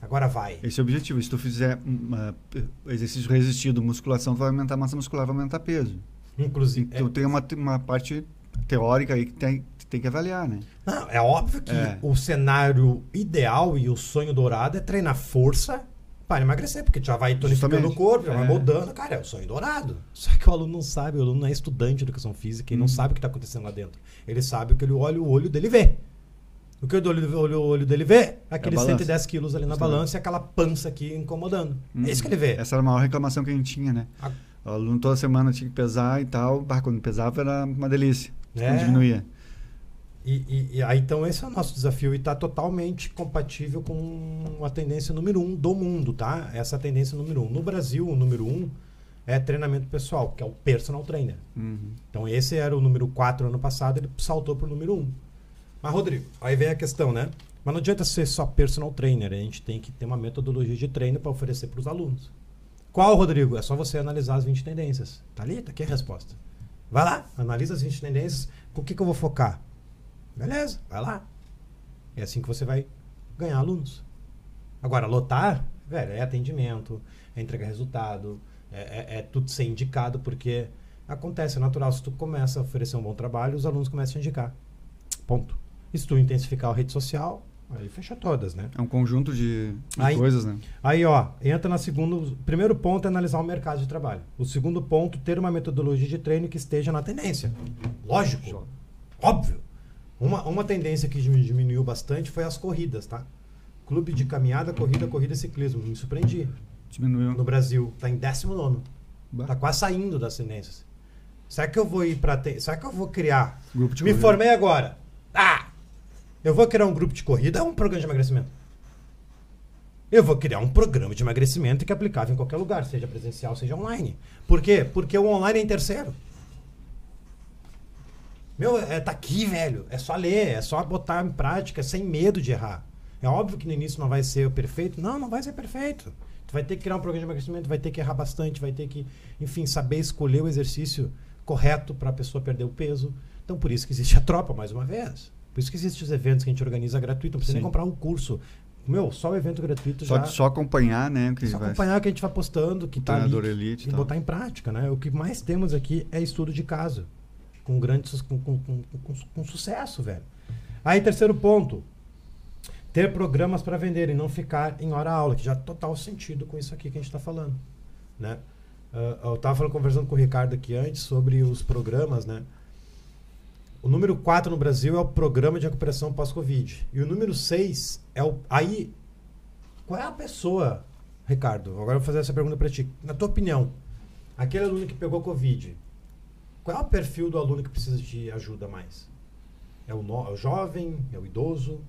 agora 0.01 0.29
vai. 0.29 0.59
esse 0.63 0.79
é 0.79 0.81
o 0.81 0.85
objetivo. 0.85 1.21
Se 1.21 1.29
tu 1.29 1.37
fizer 1.37 1.77
um, 1.85 2.15
uh, 2.15 2.63
exercício 2.89 3.29
resistido, 3.29 3.81
musculação, 3.83 4.33
tu 4.33 4.37
vai 4.39 4.47
aumentar 4.47 4.75
a 4.75 4.77
massa 4.77 4.95
muscular, 4.95 5.25
vai 5.27 5.35
aumentar 5.35 5.59
peso. 5.59 5.99
Inclusive. 6.37 6.89
Então 6.93 7.09
tem 7.09 7.25
uma, 7.25 7.45
uma 7.57 7.79
parte 7.79 8.25
teórica 8.65 9.13
aí 9.13 9.25
que 9.25 9.33
tem, 9.33 9.65
que 9.77 9.85
tem 9.85 9.99
que 9.99 10.07
avaliar, 10.07 10.47
né? 10.47 10.61
é, 10.87 10.91
não, 10.91 11.09
é 11.11 11.21
óbvio 11.21 11.61
que 11.61 11.71
É. 11.73 11.99
o 12.01 12.15
cenário 12.15 13.03
ideal 13.13 13.77
e 13.77 13.89
o 13.89 13.97
sonho 13.97 14.33
dourado 14.33 14.77
é 14.77 14.79
treinar 14.79 15.17
força 15.17 15.83
para 16.29 16.43
emagrecer, 16.43 16.83
porque 16.83 17.01
já 17.03 17.17
vai 17.17 17.33
tonificando 17.35 17.75
Justamente. 17.75 17.93
o 17.93 17.97
corpo, 17.97 18.25
já 18.27 18.33
vai 18.35 18.43
É. 18.45 18.47
moldando. 18.47 18.93
Cara, 18.93 19.15
é 19.15 19.19
o 19.19 19.25
sonho 19.25 19.47
dourado. 19.47 19.97
Só 20.13 20.29
que 20.37 20.47
o 20.47 20.53
aluno 20.53 20.71
não 20.73 20.81
sabe, 20.81 21.17
o 21.17 21.21
aluno 21.23 21.39
não 21.41 21.47
é 21.47 21.51
estudante 21.51 21.95
de 21.97 22.03
educação 22.03 22.33
física 22.35 22.71
e 22.73 22.77
não 22.77 22.85
Hum. 22.85 22.87
sabe 22.87 23.11
o 23.11 23.15
que 23.15 23.17
está 23.19 23.27
acontecendo 23.27 23.63
lá 23.63 23.71
dentro. 23.71 23.99
Ele 24.27 24.41
sabe 24.41 24.73
o 24.73 24.75
que 24.75 24.85
ele 24.85 24.93
olha, 24.93 25.19
o 25.19 25.27
olho 25.27 25.49
dele 25.49 25.67
vê. 25.67 25.95
O 26.81 26.87
que 26.87 26.95
o 26.95 27.07
olho, 27.09 27.35
o 27.35 27.39
olho, 27.39 27.59
o 27.59 27.65
olho 27.65 27.85
dele 27.85 28.05
vê? 28.05 28.35
Aqueles 28.49 28.75
balança. 28.79 28.97
110 28.99 29.25
quilos 29.25 29.55
ali 29.55 29.65
na 29.65 29.71
Justamente. 29.73 29.91
balança 29.95 30.17
e 30.17 30.19
aquela 30.19 30.39
pança 30.39 30.87
aqui 30.87 31.13
incomodando. 31.15 31.75
Hum. 31.95 32.05
É 32.05 32.11
isso 32.11 32.21
que 32.21 32.27
ele 32.29 32.37
vê. 32.37 32.51
Essa 32.53 32.75
era 32.75 32.81
a 32.81 32.85
maior 32.85 32.99
reclamação 33.01 33.43
que 33.43 33.49
a 33.49 33.53
gente 33.53 33.73
tinha, 33.73 33.91
né? 33.91 34.07
A- 34.21 34.31
O 34.65 34.69
aluno 34.69 34.99
toda 34.99 35.15
semana 35.15 35.51
tinha 35.51 35.67
que 35.69 35.75
pesar 35.75 36.21
e 36.21 36.25
tal. 36.25 36.63
Quando 36.83 37.01
pesava 37.01 37.41
era 37.41 37.65
uma 37.65 37.89
delícia. 37.89 38.31
É. 38.55 38.67
Quando 38.67 38.79
diminuía. 38.79 39.25
E, 40.31 40.77
e- 40.77 40.83
aí, 40.83 40.99
então, 40.99 41.25
esse 41.25 41.43
é 41.43 41.47
o 41.47 41.49
nosso 41.49 41.73
desafio 41.73 42.13
e 42.13 42.17
está 42.17 42.35
totalmente 42.35 43.09
compatível 43.09 43.81
com 43.81 44.63
a 44.63 44.69
tendência 44.69 45.11
número 45.13 45.41
um 45.41 45.55
do 45.55 45.73
mundo, 45.73 46.13
tá? 46.13 46.51
Essa 46.53 46.75
é 46.75 46.79
tendência 46.79 47.17
número 47.17 47.41
um. 47.41 47.49
No 47.49 47.63
Brasil, 47.63 48.07
o 48.07 48.15
número 48.15 48.45
um 48.45 48.69
é 49.25 49.39
treinamento 49.39 49.87
pessoal, 49.87 50.33
que 50.37 50.43
é 50.43 50.45
o 50.45 50.51
personal 50.51 51.01
trainer. 51.03 51.35
Uhum. 51.57 51.93
Então, 52.09 52.27
esse 52.27 52.55
era 52.55 52.77
o 52.77 52.81
número 52.81 53.07
4 53.07 53.47
ano 53.47 53.57
passado, 53.57 53.97
ele 53.97 54.09
saltou 54.19 54.55
para 54.55 54.67
o 54.67 54.69
número 54.69 54.93
1. 54.93 55.07
Mas, 55.81 55.93
Rodrigo, 55.93 56.25
aí 56.39 56.55
vem 56.55 56.67
a 56.67 56.75
questão, 56.75 57.11
né? 57.11 57.31
Mas 57.65 57.73
não 57.73 57.79
adianta 57.79 58.03
ser 58.03 58.27
só 58.27 58.45
personal 58.45 58.91
trainer, 58.91 59.31
a 59.33 59.35
gente 59.35 59.63
tem 59.63 59.79
que 59.79 59.91
ter 59.91 60.05
uma 60.05 60.17
metodologia 60.17 60.75
de 60.75 60.87
treino 60.87 61.19
para 61.19 61.31
oferecer 61.31 61.67
para 61.67 61.79
os 61.79 61.87
alunos. 61.87 62.29
Qual, 62.91 63.15
Rodrigo? 63.15 63.57
É 63.57 63.61
só 63.63 63.75
você 63.75 63.97
analisar 63.97 64.35
as 64.35 64.45
20 64.45 64.63
tendências. 64.63 65.23
Tá 65.33 65.41
ali, 65.41 65.61
tá 65.61 65.71
aqui 65.71 65.83
a 65.83 65.87
resposta. 65.87 66.35
Vai 66.91 67.03
lá, 67.03 67.29
analisa 67.37 67.73
as 67.73 67.81
20 67.81 68.01
tendências, 68.01 68.49
com 68.73 68.81
o 68.81 68.83
que, 68.83 68.93
que 68.93 69.01
eu 69.01 69.05
vou 69.05 69.15
focar? 69.15 69.61
Beleza, 70.47 70.79
vai 70.89 71.01
lá. 71.01 71.25
É 72.15 72.21
assim 72.23 72.41
que 72.41 72.47
você 72.47 72.65
vai 72.65 72.85
ganhar 73.37 73.57
alunos. 73.57 74.03
Agora, 74.81 75.05
lotar, 75.07 75.65
velho, 75.87 76.11
é 76.13 76.21
atendimento, 76.21 77.01
é 77.35 77.41
entregar 77.41 77.67
resultado, 77.67 78.39
é, 78.71 78.81
é- 79.15 79.19
é 79.19 79.21
tudo 79.21 79.49
ser 79.49 79.63
indicado, 79.65 80.19
porque 80.19 80.67
acontece, 81.07 81.57
é 81.57 81.59
natural. 81.59 81.91
Se 81.91 82.01
tu 82.03 82.11
começa 82.11 82.59
a 82.59 82.63
oferecer 82.63 82.95
um 82.97 83.01
bom 83.03 83.13
trabalho, 83.13 83.55
os 83.55 83.65
alunos 83.65 83.87
começam 83.89 84.11
a 84.11 84.13
te 84.21 84.27
indicar. 84.27 84.53
Ponto. 85.27 85.57
E 85.93 85.97
se 85.97 86.07
tu 86.07 86.17
intensificar 86.17 86.71
a 86.71 86.73
rede 86.73 86.91
social, 86.91 87.45
aí 87.71 87.87
fecha 87.89 88.15
todas, 88.15 88.53
né? 88.55 88.69
É 88.77 88.81
um 88.81 88.87
conjunto 88.87 89.33
de, 89.33 89.73
de 89.73 90.01
Aí- 90.01 90.15
coisas, 90.17 90.45
né? 90.45 90.57
Aí, 90.83 91.03
ó, 91.05 91.29
entra 91.41 91.67
na 91.69 91.77
segunda. 91.77 92.15
O 92.15 92.35
primeiro 92.37 92.75
ponto 92.75 93.05
é 93.05 93.07
analisar 93.09 93.39
o 93.39 93.43
mercado 93.43 93.79
de 93.79 93.87
trabalho. 93.87 94.21
O 94.37 94.45
segundo 94.45 94.81
ponto, 94.81 95.17
ter 95.19 95.37
uma 95.39 95.51
metodologia 95.51 96.07
de 96.07 96.17
treino 96.17 96.47
que 96.47 96.57
esteja 96.57 96.91
na 96.91 97.01
tendência. 97.03 97.51
Lógico. 98.05 98.65
Óbvio. 99.21 99.59
Uma, 100.19 100.43
uma 100.43 100.63
tendência 100.63 101.07
que 101.07 101.21
dimi- 101.21 101.43
diminuiu 101.43 101.83
bastante 101.83 102.29
foi 102.29 102.43
as 102.43 102.57
corridas, 102.57 103.05
tá? 103.05 103.23
Clube 103.85 104.11
de 104.13 104.25
caminhada, 104.25 104.73
corrida, 104.73 105.07
corrida 105.07 105.33
e 105.33 105.37
ciclismo. 105.37 105.81
Me 105.81 105.95
surpreendi. 105.95 106.47
Diminuiu. 106.89 107.33
No 107.33 107.43
Brasil, 107.43 107.93
tá 107.99 108.09
em 108.09 108.15
19. 108.17 108.79
Bah. 109.31 109.45
Tá 109.45 109.55
quase 109.55 109.79
saindo 109.79 110.19
das 110.19 110.35
tendências. 110.37 110.83
Será 111.47 111.67
que 111.67 111.79
eu 111.79 111.85
vou 111.85 112.03
ir 112.05 112.17
pra. 112.17 112.35
Te... 112.37 112.59
Será 112.59 112.77
que 112.77 112.85
eu 112.85 112.91
vou 112.91 113.07
criar? 113.07 113.61
Grupo 113.73 113.95
de 113.95 114.03
Me 114.03 114.11
corrida. 114.11 114.27
formei 114.27 114.49
agora. 114.49 114.97
Ah! 115.33 115.67
Eu 116.43 116.53
vou 116.53 116.67
criar 116.67 116.85
um 116.85 116.93
grupo 116.93 117.13
de 117.13 117.23
corrida 117.23 117.63
ou 117.63 117.69
um 117.69 117.73
programa 117.73 117.99
de 117.99 118.05
emagrecimento? 118.05 118.47
Eu 120.11 120.23
vou 120.23 120.37
criar 120.37 120.59
um 120.59 120.67
programa 120.69 121.13
de 121.13 121.21
emagrecimento 121.21 121.85
que 121.85 121.91
é 121.91 121.95
aplicável 121.95 122.33
em 122.33 122.37
qualquer 122.37 122.57
lugar, 122.57 122.83
seja 122.85 123.07
presencial, 123.07 123.55
seja 123.55 123.75
online. 123.75 124.15
Por 124.47 124.59
quê? 124.61 124.83
Porque 124.83 125.17
o 125.17 125.27
online 125.27 125.59
é 125.59 125.61
em 125.63 125.67
terceiro. 125.67 126.13
Meu, 128.59 128.77
é, 128.77 128.99
tá 128.99 129.11
aqui, 129.11 129.45
velho. 129.45 129.85
É 129.89 129.97
só 129.97 130.15
ler, 130.17 130.49
é 130.49 130.61
só 130.61 130.83
botar 130.83 131.25
em 131.25 131.31
prática, 131.31 131.81
sem 131.81 132.03
medo 132.03 132.41
de 132.41 132.51
errar. 132.51 132.85
É 133.21 133.27
óbvio 133.27 133.57
que 133.57 133.65
no 133.65 133.71
início 133.71 133.99
não 133.99 134.09
vai 134.09 134.21
ser 134.21 134.51
perfeito. 134.51 135.01
Não, 135.01 135.17
não 135.17 135.29
vai 135.29 135.41
ser 135.41 135.53
perfeito. 135.53 136.11
Tu 136.45 136.53
vai 136.53 136.63
ter 136.63 136.75
que 136.75 136.83
criar 136.83 136.97
um 136.97 136.99
programa 136.99 137.19
de 137.19 137.25
emagrecimento, 137.25 137.69
vai 137.69 137.77
ter 137.77 137.91
que 137.91 138.01
errar 138.01 138.15
bastante, 138.15 138.59
vai 138.59 138.71
ter 138.71 138.87
que, 138.87 139.05
enfim, 139.39 139.65
saber 139.65 139.99
escolher 139.99 140.41
o 140.41 140.47
exercício 140.47 141.11
correto 141.45 141.93
para 141.93 142.09
a 142.09 142.13
pessoa 142.13 142.41
perder 142.41 142.65
o 142.65 142.69
peso. 142.69 143.13
Então, 143.45 143.57
por 143.57 143.71
isso 143.71 143.87
que 143.87 143.93
existe 143.93 144.17
a 144.17 144.21
tropa, 144.21 144.53
mais 144.53 144.71
uma 144.71 144.83
vez. 144.83 145.31
Por 145.53 145.59
isso 145.59 145.71
que 145.71 145.77
existem 145.77 146.03
os 146.03 146.11
eventos 146.11 146.43
que 146.43 146.49
a 146.49 146.53
gente 146.53 146.63
organiza 146.63 146.99
gratuito. 146.99 147.35
Não 147.35 147.39
precisa 147.39 147.55
nem 147.55 147.63
comprar 147.63 147.83
um 147.83 147.91
curso. 147.91 148.39
Meu, 148.87 149.11
só 149.11 149.31
o 149.31 149.35
evento 149.35 149.61
gratuito 149.61 150.05
Só, 150.05 150.17
já... 150.17 150.25
só 150.25 150.45
acompanhar, 150.45 151.11
né? 151.11 151.33
Que 151.35 151.45
Só 151.47 151.57
acompanhar 151.57 151.97
o 151.97 152.01
que 152.01 152.07
a 152.07 152.11
gente 152.11 152.21
vai 152.21 152.31
postando, 152.31 152.87
que 152.87 152.99
tá 152.99 153.23
ali, 153.23 153.35
elite 153.35 153.87
e 153.87 153.91
tal. 153.91 153.99
botar 153.99 154.17
em 154.17 154.21
prática, 154.21 154.71
né? 154.71 154.89
O 154.89 154.97
que 154.97 155.11
mais 155.11 155.41
temos 155.41 155.73
aqui 155.73 156.07
é 156.11 156.19
estudo 156.19 156.51
de 156.51 156.63
caso, 156.63 157.05
com 157.69 157.79
grande 157.79 158.09
su- 158.09 158.23
com, 158.25 158.39
com, 158.39 158.57
com, 158.57 159.13
com, 159.35 159.43
sucesso, 159.43 160.01
velho. 160.01 160.23
Aí, 160.83 160.99
terceiro 160.99 161.35
ponto, 161.35 161.83
ter 162.91 163.13
programas 163.13 163.61
para 163.61 163.77
vender 163.77 164.09
e 164.09 164.13
não 164.15 164.27
ficar 164.27 164.81
em 164.81 164.91
hora 164.91 165.11
aula, 165.11 165.35
que 165.35 165.43
já 165.43 165.55
total 165.55 165.95
sentido 165.95 166.47
com 166.47 166.57
isso 166.57 166.73
aqui 166.73 166.89
que 166.89 166.97
a 166.97 167.01
gente 167.01 167.05
está 167.09 167.19
falando, 167.19 167.53
né? 168.19 168.39
Ah, 168.91 169.19
eu 169.23 169.35
estava 169.35 169.55
falando, 169.55 169.71
conversando 169.71 170.07
com 170.07 170.15
o 170.15 170.17
Ricardo 170.17 170.55
aqui 170.55 170.73
antes 170.73 171.03
sobre 171.03 171.43
os 171.43 171.61
programas, 171.61 172.25
né? 172.25 172.41
O 173.83 173.87
número 173.87 174.15
4 174.15 174.49
no 174.49 174.57
Brasil 174.57 174.97
é 174.97 174.99
o 174.99 175.05
programa 175.05 175.59
de 175.59 175.67
recuperação 175.67 176.11
pós-Covid. 176.11 176.87
E 176.91 177.01
o 177.01 177.05
número 177.05 177.35
6 177.35 178.01
é 178.15 178.23
o. 178.23 178.39
Aí, 178.49 178.91
qual 179.85 179.99
é 179.99 180.03
a 180.03 180.11
pessoa, 180.11 180.83
Ricardo? 181.27 181.73
Agora 181.73 181.97
eu 181.97 181.99
vou 181.99 182.05
fazer 182.05 182.17
essa 182.17 182.33
pergunta 182.33 182.57
para 182.57 182.67
ti. 182.67 182.89
Na 183.03 183.13
tua 183.13 183.27
opinião, 183.27 183.69
aquele 184.35 184.65
aluno 184.65 184.87
que 184.87 184.95
pegou 184.95 185.21
Covid, 185.21 185.77
qual 186.73 186.83
é 186.83 186.85
o 186.85 186.89
perfil 186.89 187.29
do 187.29 187.37
aluno 187.37 187.63
que 187.63 187.69
precisa 187.69 187.97
de 187.97 188.31
ajuda 188.31 188.67
mais? 188.67 189.09
É 189.87 189.93
o, 189.93 190.01
no- 190.03 190.27
é 190.27 190.31
o 190.31 190.35
jovem? 190.35 190.97
É 191.11 191.17
o 191.17 191.25
idoso? 191.25 191.81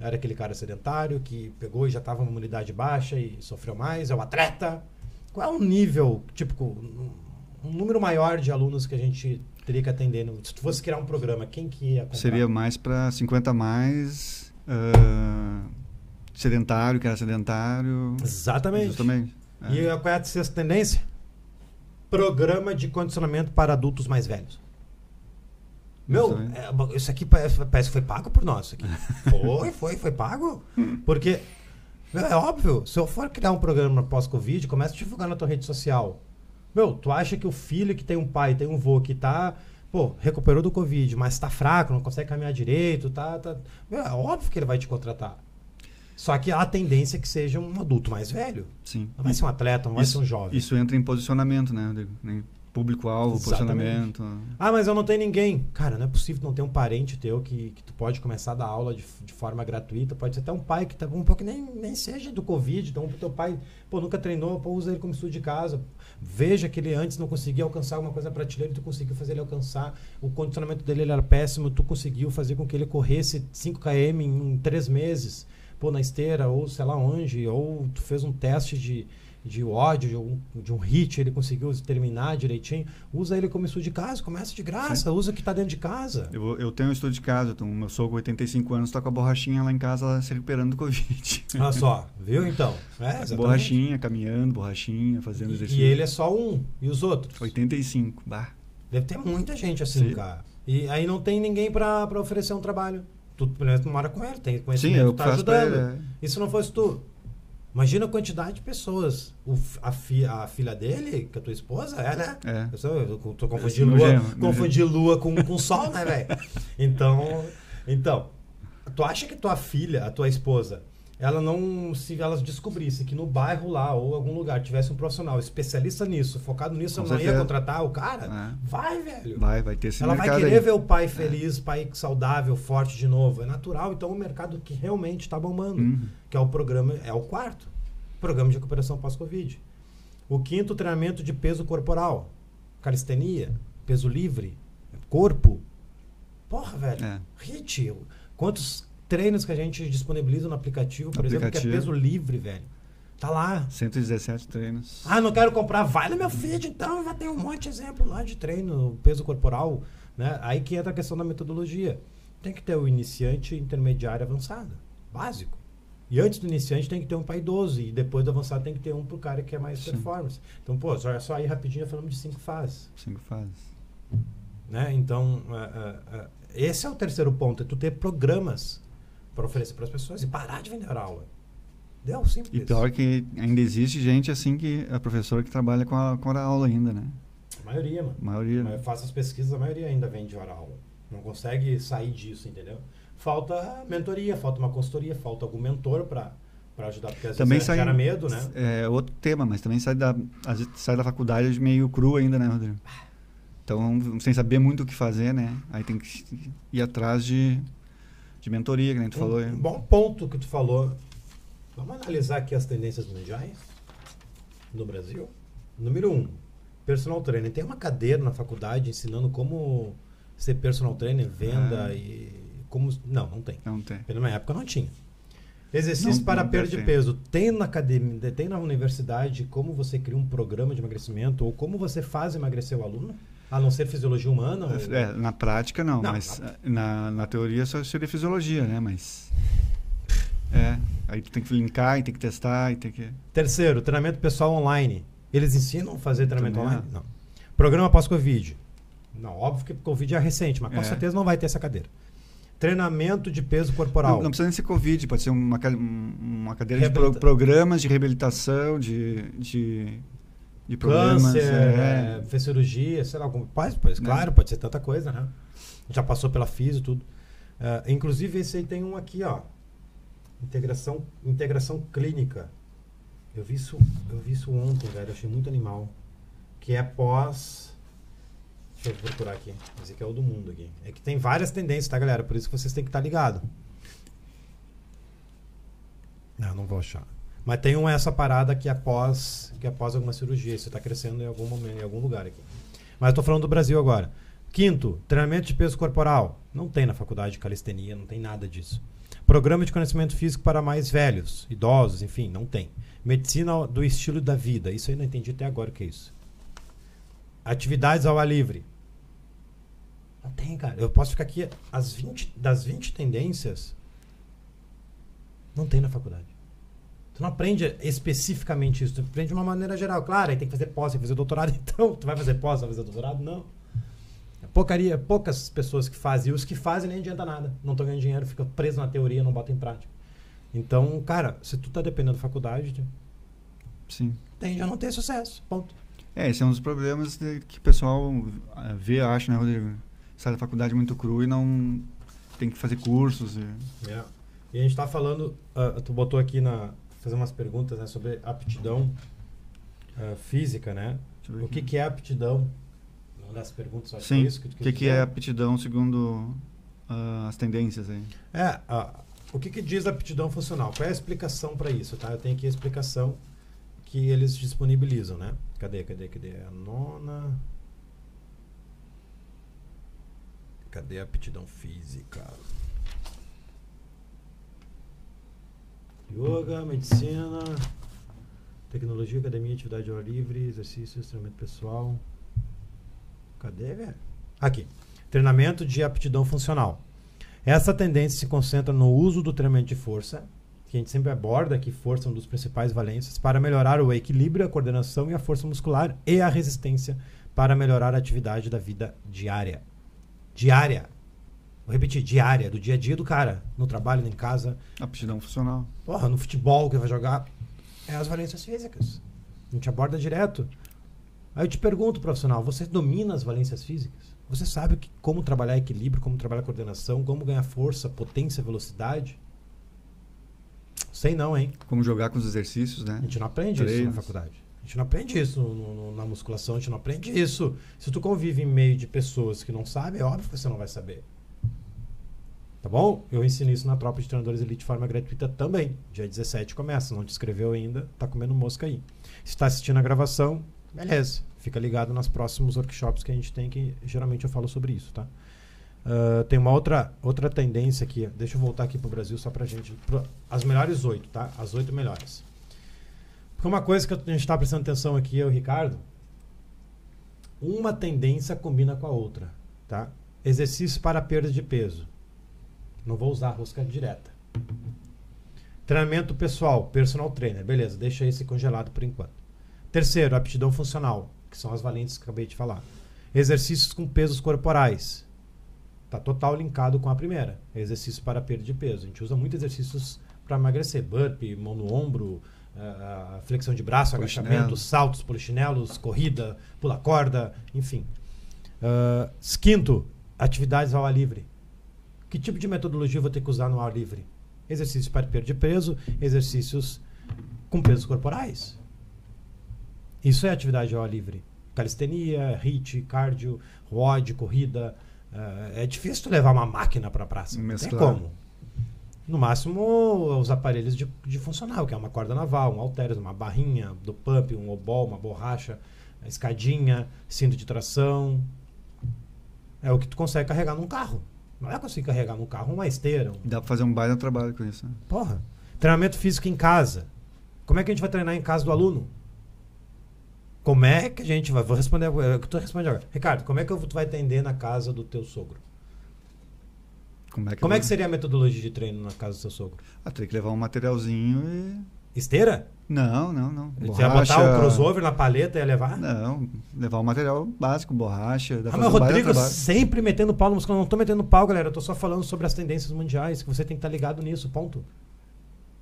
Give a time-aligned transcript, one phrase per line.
[0.00, 4.10] Era aquele cara sedentário que pegou e já estava uma imunidade baixa e sofreu mais?
[4.10, 4.82] É o atleta?
[5.32, 7.10] Qual é o nível, tipo, um-
[7.64, 10.24] número maior de alunos que a gente teria que atender?
[10.44, 12.16] Se tu fosse criar um programa, quem que ia comprar?
[12.18, 15.66] Seria mais para 50 mais ah,
[16.32, 18.16] sedentário, que era sedentário.
[18.22, 18.86] Exatamente.
[18.88, 19.36] Justamente.
[19.62, 19.72] É.
[19.74, 21.02] E qual é a sexta tendência?
[22.10, 24.60] Programa de condicionamento para adultos mais velhos.
[26.06, 28.72] Meu, é, isso aqui parece, parece que foi pago por nós.
[28.72, 28.84] aqui.
[29.28, 30.64] Foi, foi, foi pago.
[31.04, 31.40] Porque,
[32.14, 35.46] meu, é óbvio, se eu for criar um programa pós-Covid, começa a divulgar na tua
[35.46, 36.22] rede social.
[36.74, 39.54] Meu, tu acha que o filho que tem um pai, tem um vô que tá,
[39.92, 43.56] pô, recuperou do Covid, mas tá fraco, não consegue caminhar direito, tá, tá.
[43.90, 45.36] Meu, é óbvio que ele vai te contratar.
[46.18, 48.66] Só que a tendência que seja um adulto mais velho.
[48.84, 49.08] Sim.
[49.16, 50.58] Não vai ser um atleta, não vai ser um jovem.
[50.58, 52.42] Isso entra em posicionamento, né?
[52.72, 54.24] Público-alvo, posicionamento.
[54.58, 55.64] Ah, mas eu não tenho ninguém.
[55.72, 58.54] Cara, não é possível não ter um parente teu que, que tu pode começar a
[58.56, 60.16] dar aula de, de forma gratuita.
[60.16, 62.90] Pode ser até um pai que tá um pouco nem, nem seja do Covid.
[62.90, 63.56] Então, o teu pai,
[63.88, 65.80] pô, nunca treinou, pô, usa ele como estudo de casa.
[66.20, 69.34] Veja que ele antes não conseguia alcançar alguma coisa na prateleira e tu conseguiu fazer
[69.34, 69.96] ele alcançar.
[70.20, 74.20] O condicionamento dele ele era péssimo, tu conseguiu fazer com que ele corresse 5 km
[74.20, 75.46] em, em três meses,
[75.78, 79.06] pô, na esteira, ou sei lá onde, ou tu fez um teste de,
[79.44, 82.86] de ódio, de um, de um hit, ele conseguiu terminar direitinho.
[83.12, 85.76] Usa ele como estudo de casa, começa de graça, usa o que está dentro de
[85.76, 86.28] casa.
[86.32, 89.12] Eu, eu tenho um estudo de casa, então, meu sogro, 85 anos, está com a
[89.12, 91.44] borrachinha lá em casa se recuperando do Covid.
[91.58, 92.74] Olha só, viu então?
[93.00, 95.82] É, borrachinha, caminhando, borrachinha, fazendo exercício.
[95.82, 97.40] E ele é só um, e os outros?
[97.40, 98.50] 85, bah.
[98.90, 100.14] Deve ter muita gente assim, Sim.
[100.14, 100.44] cara.
[100.66, 103.04] E aí não tem ninguém para oferecer um trabalho.
[103.38, 105.74] Tu, pelo menos, tu mora com ele, tem conhecimento, Sim, eu tá ajudando.
[105.74, 105.98] Ele, é.
[106.20, 107.00] E se não fosse tu?
[107.72, 109.32] Imagina a quantidade de pessoas.
[109.46, 112.36] O, a, fi, a filha dele, que é a tua esposa, é, né?
[112.44, 112.68] É.
[112.72, 116.26] Eu, sou, eu tô confundindo lua, gemo, confundi lua com, com sol, né, velho?
[116.76, 117.44] Então,
[117.86, 118.30] então,
[118.96, 120.82] tu acha que tua filha, a tua esposa,
[121.18, 125.38] ela não se elas descobrisse que no bairro lá ou algum lugar tivesse um profissional
[125.38, 128.26] especialista nisso, focado nisso, ela não ia contratar o cara?
[128.26, 128.54] É.
[128.62, 129.38] Vai, velho.
[129.38, 130.60] Vai, vai ter esse Ela vai querer aí.
[130.60, 131.62] ver o pai feliz, é.
[131.62, 133.42] pai saudável, forte de novo.
[133.42, 133.92] É natural.
[133.92, 136.08] Então, o mercado que realmente está bombando, uhum.
[136.30, 137.68] que é o programa, é o quarto.
[138.20, 139.60] Programa de recuperação pós-Covid.
[140.28, 142.30] O quinto, treinamento de peso corporal.
[142.80, 143.52] Calistenia,
[143.84, 144.56] peso livre,
[145.10, 145.60] corpo.
[146.48, 147.04] Porra, velho.
[147.04, 147.20] É.
[147.38, 147.92] Hit.
[148.36, 151.46] Quantos treinos que a gente disponibiliza no aplicativo, por aplicativo.
[151.46, 152.64] exemplo, que é peso livre, velho.
[153.18, 153.66] Tá lá.
[153.68, 155.02] 117 treinos.
[155.04, 155.82] Ah, não quero comprar.
[155.82, 157.02] Vai no meu feed, então.
[157.04, 159.82] Já tem um monte de exemplo lá de treino, peso corporal.
[160.16, 160.38] Né?
[160.42, 162.00] Aí que entra a questão da metodologia.
[162.40, 164.70] Tem que ter o iniciante, intermediário avançado.
[165.12, 165.58] Básico.
[166.10, 167.80] E antes do iniciante tem que ter um para idoso.
[167.80, 169.92] E depois do avançado tem que ter um para o cara que é mais Sim.
[169.92, 170.38] performance.
[170.62, 172.88] Então, pô, só, só aí rapidinho falamos de cinco fases.
[172.96, 173.76] Cinco fases.
[174.70, 174.92] Né?
[174.92, 177.64] Então, uh, uh, uh, esse é o terceiro ponto.
[177.64, 178.80] É tu ter programas
[179.38, 181.24] para oferecer para as pessoas e parar de vender aula.
[182.04, 182.60] Deu simples.
[182.60, 186.30] E pior que ainda existe gente assim que a professora que trabalha com a, com
[186.30, 187.04] a aula ainda, né?
[187.62, 188.16] A maioria, mano.
[188.20, 188.64] A maioria.
[188.64, 190.76] Mas eu faço as pesquisas, a maioria ainda vende hora aula.
[191.08, 192.78] Não consegue sair disso, entendeu?
[193.16, 196.32] Falta mentoria, falta uma consultoria, falta algum mentor para
[196.74, 198.50] para ajudar, porque às também vezes sai, gera medo, né?
[198.54, 200.14] É outro tema, mas também sai da,
[200.46, 202.76] às vezes sai da faculdade meio cru ainda, né, Rodrigo?
[203.64, 205.52] Então, sem saber muito o que fazer, né?
[205.72, 207.60] Aí tem que ir atrás de
[208.40, 209.40] de mentoria, que nem tu um, falou.
[209.40, 210.96] Um bom ponto que tu falou.
[211.76, 213.56] Vamos analisar aqui as tendências mundiais
[214.74, 215.28] no Brasil.
[215.78, 216.28] Número um,
[216.84, 217.50] personal trainer.
[217.50, 219.94] Tem uma cadeira na faculdade ensinando como
[220.36, 221.94] ser personal trainer, venda ah.
[221.94, 222.32] e
[222.68, 223.60] como não, não tem.
[223.64, 223.98] Não tem.
[223.98, 224.88] Pela minha época não tinha.
[225.72, 227.18] Exercício não, para não perda de peso.
[227.30, 231.76] Tem na academia, tem na universidade como você cria um programa de emagrecimento ou como
[231.76, 233.14] você faz emagrecer o aluno?
[233.50, 234.66] A não ser fisiologia humana?
[234.66, 234.94] Ou...
[234.94, 238.78] É, na prática não, não mas na, na teoria só seria fisiologia, né?
[238.78, 239.30] Mas.
[240.52, 243.08] É, aí tu tem que linkar, e tem que testar, e tem que.
[243.32, 245.04] Terceiro, treinamento pessoal online.
[245.32, 246.88] Eles ensinam a fazer treinamento Também online?
[246.92, 247.02] Não.
[247.56, 248.56] Programa pós-Covid.
[249.14, 250.84] Não, óbvio que Covid é recente, mas com é.
[250.84, 251.88] certeza não vai ter essa cadeira.
[252.58, 254.16] Treinamento de peso corporal.
[254.16, 255.58] Não, não precisa nem ser Covid, pode ser uma,
[256.20, 257.06] uma cadeira Reabilita...
[257.06, 260.00] de pro, programas de reabilitação, de, de
[260.68, 261.22] de problemas.
[261.22, 262.18] Câncer, é.
[262.18, 265.26] É, fez cirurgia, sei lá, algum, pode, pode, claro, pode ser tanta coisa, né?
[265.88, 267.02] Já passou pela física e tudo.
[267.58, 269.40] Uh, inclusive, esse aí tem um aqui, ó.
[270.42, 272.50] Integração, integração clínica.
[273.34, 273.78] Eu vi isso,
[274.10, 275.10] eu vi isso ontem, velho.
[275.10, 275.88] achei muito animal.
[276.60, 277.74] Que é pós.
[278.74, 279.54] Deixa eu procurar aqui.
[279.82, 280.70] Esse aqui é o do mundo aqui.
[280.84, 282.22] É que tem várias tendências, tá, galera?
[282.22, 283.42] Por isso que vocês têm que estar tá ligado.
[286.38, 287.04] Não, não vou achar.
[287.44, 291.26] Mas tem uma, essa parada que após, que após alguma cirurgia, você está crescendo em
[291.26, 292.40] algum momento, em algum lugar aqui.
[293.00, 294.10] Mas estou falando do Brasil agora.
[294.52, 296.40] Quinto, treinamento de peso corporal.
[296.52, 298.82] Não tem na faculdade de calistenia, não tem nada disso.
[299.26, 302.70] Programa de conhecimento físico para mais velhos, idosos, enfim, não tem.
[303.04, 304.70] Medicina do estilo da vida.
[304.70, 306.14] Isso aí não entendi até agora o que é isso.
[307.44, 308.64] Atividades ao ar livre.
[310.24, 310.74] Não tem, cara.
[310.78, 313.74] Eu posso ficar aqui as 20, das 20 tendências.
[315.54, 316.26] Não tem na faculdade.
[317.18, 320.04] Tu não aprende especificamente isso, tu aprende de uma maneira geral.
[320.04, 322.60] Claro, aí tem que fazer pós, tem que fazer doutorado, então tu vai fazer pós,
[322.60, 323.20] vai fazer doutorado?
[323.20, 323.44] Não.
[324.40, 327.52] É porcaria, poucas pessoas que fazem, e os que fazem nem adianta nada.
[327.64, 329.92] Não estão ganhando dinheiro, fica preso na teoria, não bota em prática.
[330.54, 332.86] Então, cara, se tu tá dependendo da faculdade,
[333.88, 334.16] Sim.
[334.38, 335.42] tende a não ter sucesso.
[335.48, 335.74] Ponto.
[336.14, 338.14] É, esse é um dos problemas que o pessoal
[338.58, 339.72] eh, vê, acha, né, Rodrigo?
[340.16, 341.82] Sai da faculdade muito cru e não
[342.38, 343.36] tem que fazer cursos.
[343.36, 344.04] E, é.
[344.52, 348.20] e a gente tá falando, uh, tu botou aqui na, fazer umas perguntas né, sobre
[348.22, 348.94] aptidão
[349.96, 350.98] uh, física, né?
[351.28, 352.50] O que, que é aptidão?
[353.22, 354.20] Uma das perguntas, acho Sim.
[354.20, 354.38] que é isso.
[354.38, 356.34] O que, que, que é aptidão segundo
[356.88, 358.02] uh, as tendências aí?
[358.32, 358.90] É, uh,
[359.32, 360.72] o que, que diz aptidão funcional?
[360.74, 362.10] Qual é a explicação para isso, tá?
[362.10, 363.16] Eu tenho aqui a explicação
[363.84, 365.34] que eles disponibilizam, né?
[365.58, 366.32] Cadê, cadê, cadê?
[366.46, 367.38] A nona...
[370.70, 372.26] Cadê a aptidão física?
[376.12, 377.40] Yoga, medicina.
[378.70, 381.98] Tecnologia, academia, atividade ao ar livre, exercício, treinamento pessoal.
[383.38, 383.94] Cadê, velho?
[384.40, 384.66] Aqui.
[385.10, 386.80] Treinamento de aptidão funcional.
[387.44, 390.28] Essa tendência se concentra no uso do treinamento de força,
[390.66, 393.92] que a gente sempre aborda que força é um dos principais valências, para melhorar o
[393.92, 396.98] equilíbrio, a coordenação e a força muscular e a resistência
[397.34, 399.62] para melhorar a atividade da vida diária.
[400.34, 400.88] Diária.
[401.68, 403.42] Vou repetir, diária, do dia a dia do cara.
[403.54, 404.56] No trabalho, em casa.
[404.80, 405.66] Aptidão funcional.
[405.84, 407.26] Porra, no futebol que vai jogar.
[407.86, 409.02] É as valências físicas.
[409.52, 410.48] A gente aborda direto.
[411.36, 414.16] Aí eu te pergunto, profissional, você domina as valências físicas?
[414.30, 419.20] Você sabe que, como trabalhar equilíbrio, como trabalhar coordenação, como ganhar força, potência, velocidade?
[420.90, 421.52] Sei não, hein?
[421.66, 422.96] Como jogar com os exercícios, né?
[422.96, 424.42] A gente não aprende isso na faculdade.
[424.62, 427.54] A gente não aprende isso no, no, na musculação, a gente não aprende isso.
[427.78, 430.56] Se tu convive em meio de pessoas que não sabem, é óbvio que você não
[430.56, 431.04] vai saber.
[432.68, 433.06] Tá bom?
[433.10, 435.74] Eu ensino isso na tropa de treinadores elite de forma gratuita também.
[435.90, 436.94] Dia 17 começa.
[436.94, 438.82] Não te inscreveu ainda, tá comendo mosca aí.
[439.24, 441.22] Se está assistindo a gravação, beleza.
[441.38, 444.92] Fica ligado nos próximos workshops que a gente tem, que geralmente eu falo sobre isso,
[444.92, 445.06] tá?
[445.86, 448.06] Uh, tem uma outra, outra tendência aqui.
[448.08, 449.72] Deixa eu voltar aqui para o Brasil só para gente.
[449.86, 451.30] Pro, as melhores oito, tá?
[451.38, 452.22] As oito melhores.
[453.34, 455.78] Porque uma coisa que a gente está prestando atenção aqui, eu e o Ricardo,
[457.40, 459.32] uma tendência combina com a outra,
[459.66, 459.88] tá?
[460.22, 461.88] Exercício para perda de peso.
[462.88, 464.10] Não vou usar a rosca direta.
[465.66, 467.44] Treinamento pessoal, personal trainer.
[467.44, 469.12] Beleza, deixa esse congelado por enquanto.
[469.70, 472.62] Terceiro, aptidão funcional, que são as valentes que acabei de falar.
[473.14, 475.06] Exercícios com pesos corporais.
[475.84, 477.38] Está total linkado com a primeira.
[477.54, 478.84] Exercício para perda de peso.
[478.84, 480.82] A gente usa muito exercícios para emagrecer.
[480.82, 482.22] Burpee, mão no ombro,
[482.56, 487.86] uh, flexão de braço, agachamento, saltos, polichinelos, corrida, pula corda, enfim.
[488.62, 489.86] Uh, quinto,
[490.18, 491.26] atividades ao ar livre.
[492.08, 494.04] Que tipo de metodologia eu vou ter que usar no ar livre?
[494.48, 496.80] Exercícios para perda de peso, exercícios
[497.50, 498.58] com pesos corporais.
[500.02, 501.22] Isso é atividade ao ar livre.
[501.54, 503.40] Calistenia, HIIT, cardio,
[503.70, 504.74] WOD, corrida.
[505.12, 507.40] Uh, é difícil tu levar uma máquina para a praça.
[507.40, 508.12] Não tem como.
[509.06, 513.12] No máximo, os aparelhos de, de funcional, que é uma corda naval, um halteres, uma
[513.12, 515.58] barrinha do pump, um obol, uma borracha,
[516.06, 518.22] escadinha, cinto de tração.
[519.62, 521.02] É o que tu consegue carregar num carro.
[521.40, 523.12] Não é conseguir carregar no carro uma esteira.
[523.12, 523.16] Um...
[523.24, 524.66] Dá pra fazer um no trabalho com isso.
[524.66, 524.72] Né?
[524.88, 525.22] Porra.
[525.58, 526.86] Treinamento físico em casa.
[527.46, 528.88] Como é que a gente vai treinar em casa do aluno?
[530.42, 531.42] Como é que a gente vai.
[531.42, 531.86] Vou responder.
[531.86, 532.84] É o que tu responde agora.
[532.90, 535.38] Ricardo, como é que tu vai atender na casa do teu sogro?
[537.10, 539.30] Como é que, como é que seria a metodologia de treino na casa do teu
[539.30, 539.58] sogro?
[539.84, 541.77] Ah, tem que levar um materialzinho e.
[541.94, 542.48] Esteira?
[542.68, 543.52] Não, não, não.
[543.60, 545.78] Você ia botar o crossover na paleta e ia levar?
[545.78, 548.42] Não, levar o material básico, borracha.
[548.52, 550.62] Ah, mas Rodrigo sempre metendo pau no musculação.
[550.62, 551.48] Não tô metendo pau, galera.
[551.48, 554.02] Eu tô só falando sobre as tendências mundiais, que você tem que estar tá ligado
[554.02, 554.62] nisso, ponto.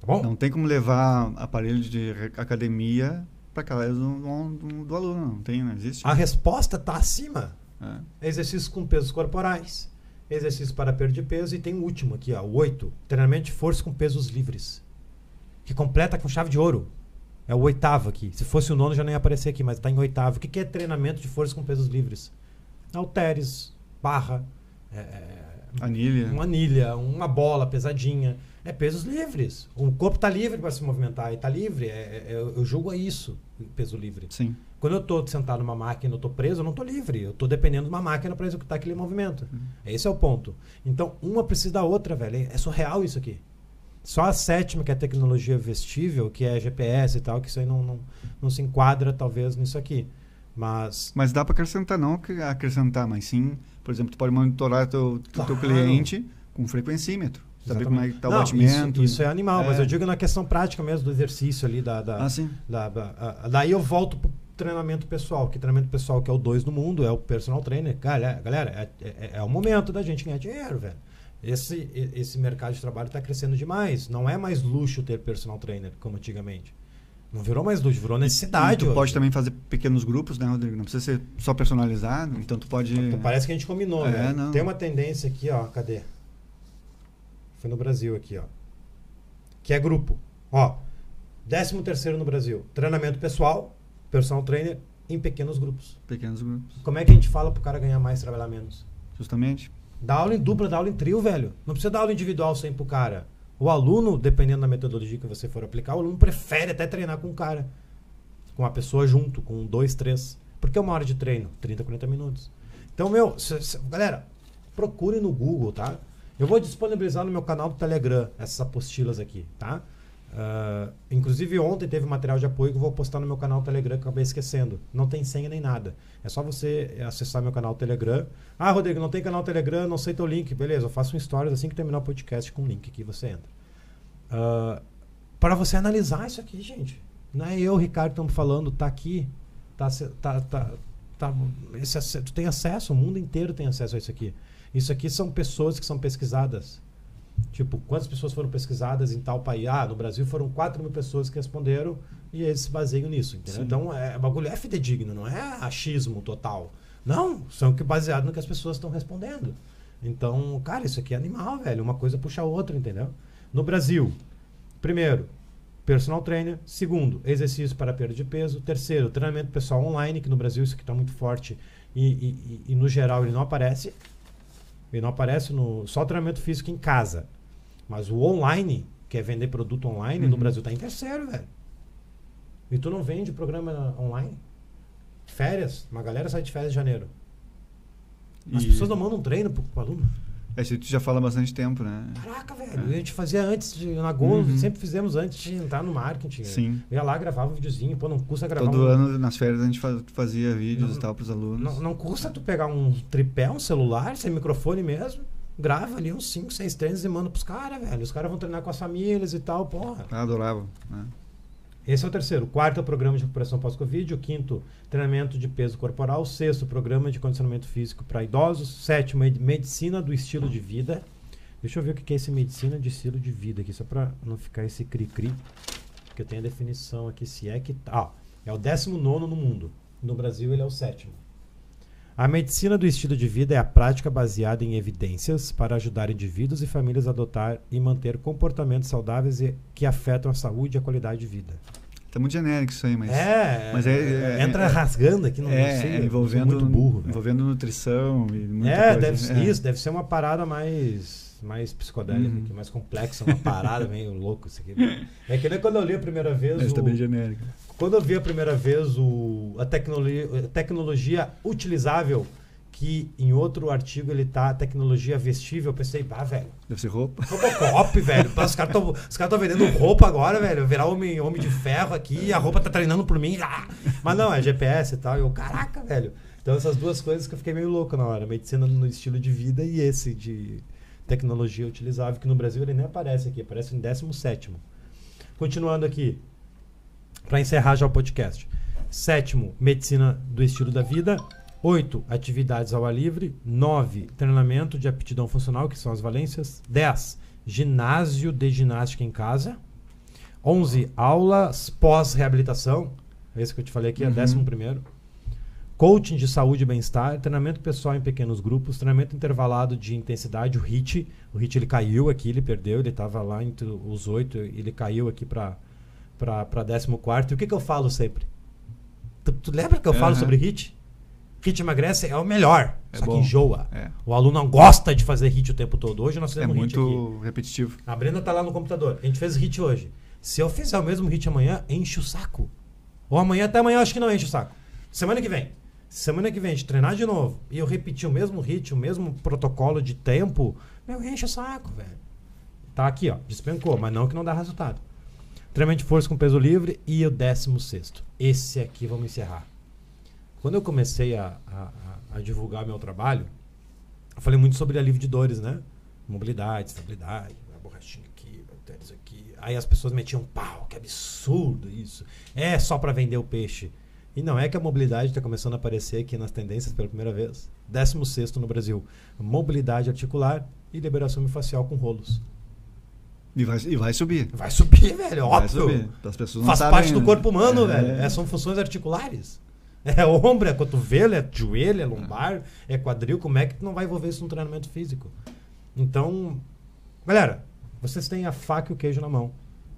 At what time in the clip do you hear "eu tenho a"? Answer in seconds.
226.22-226.42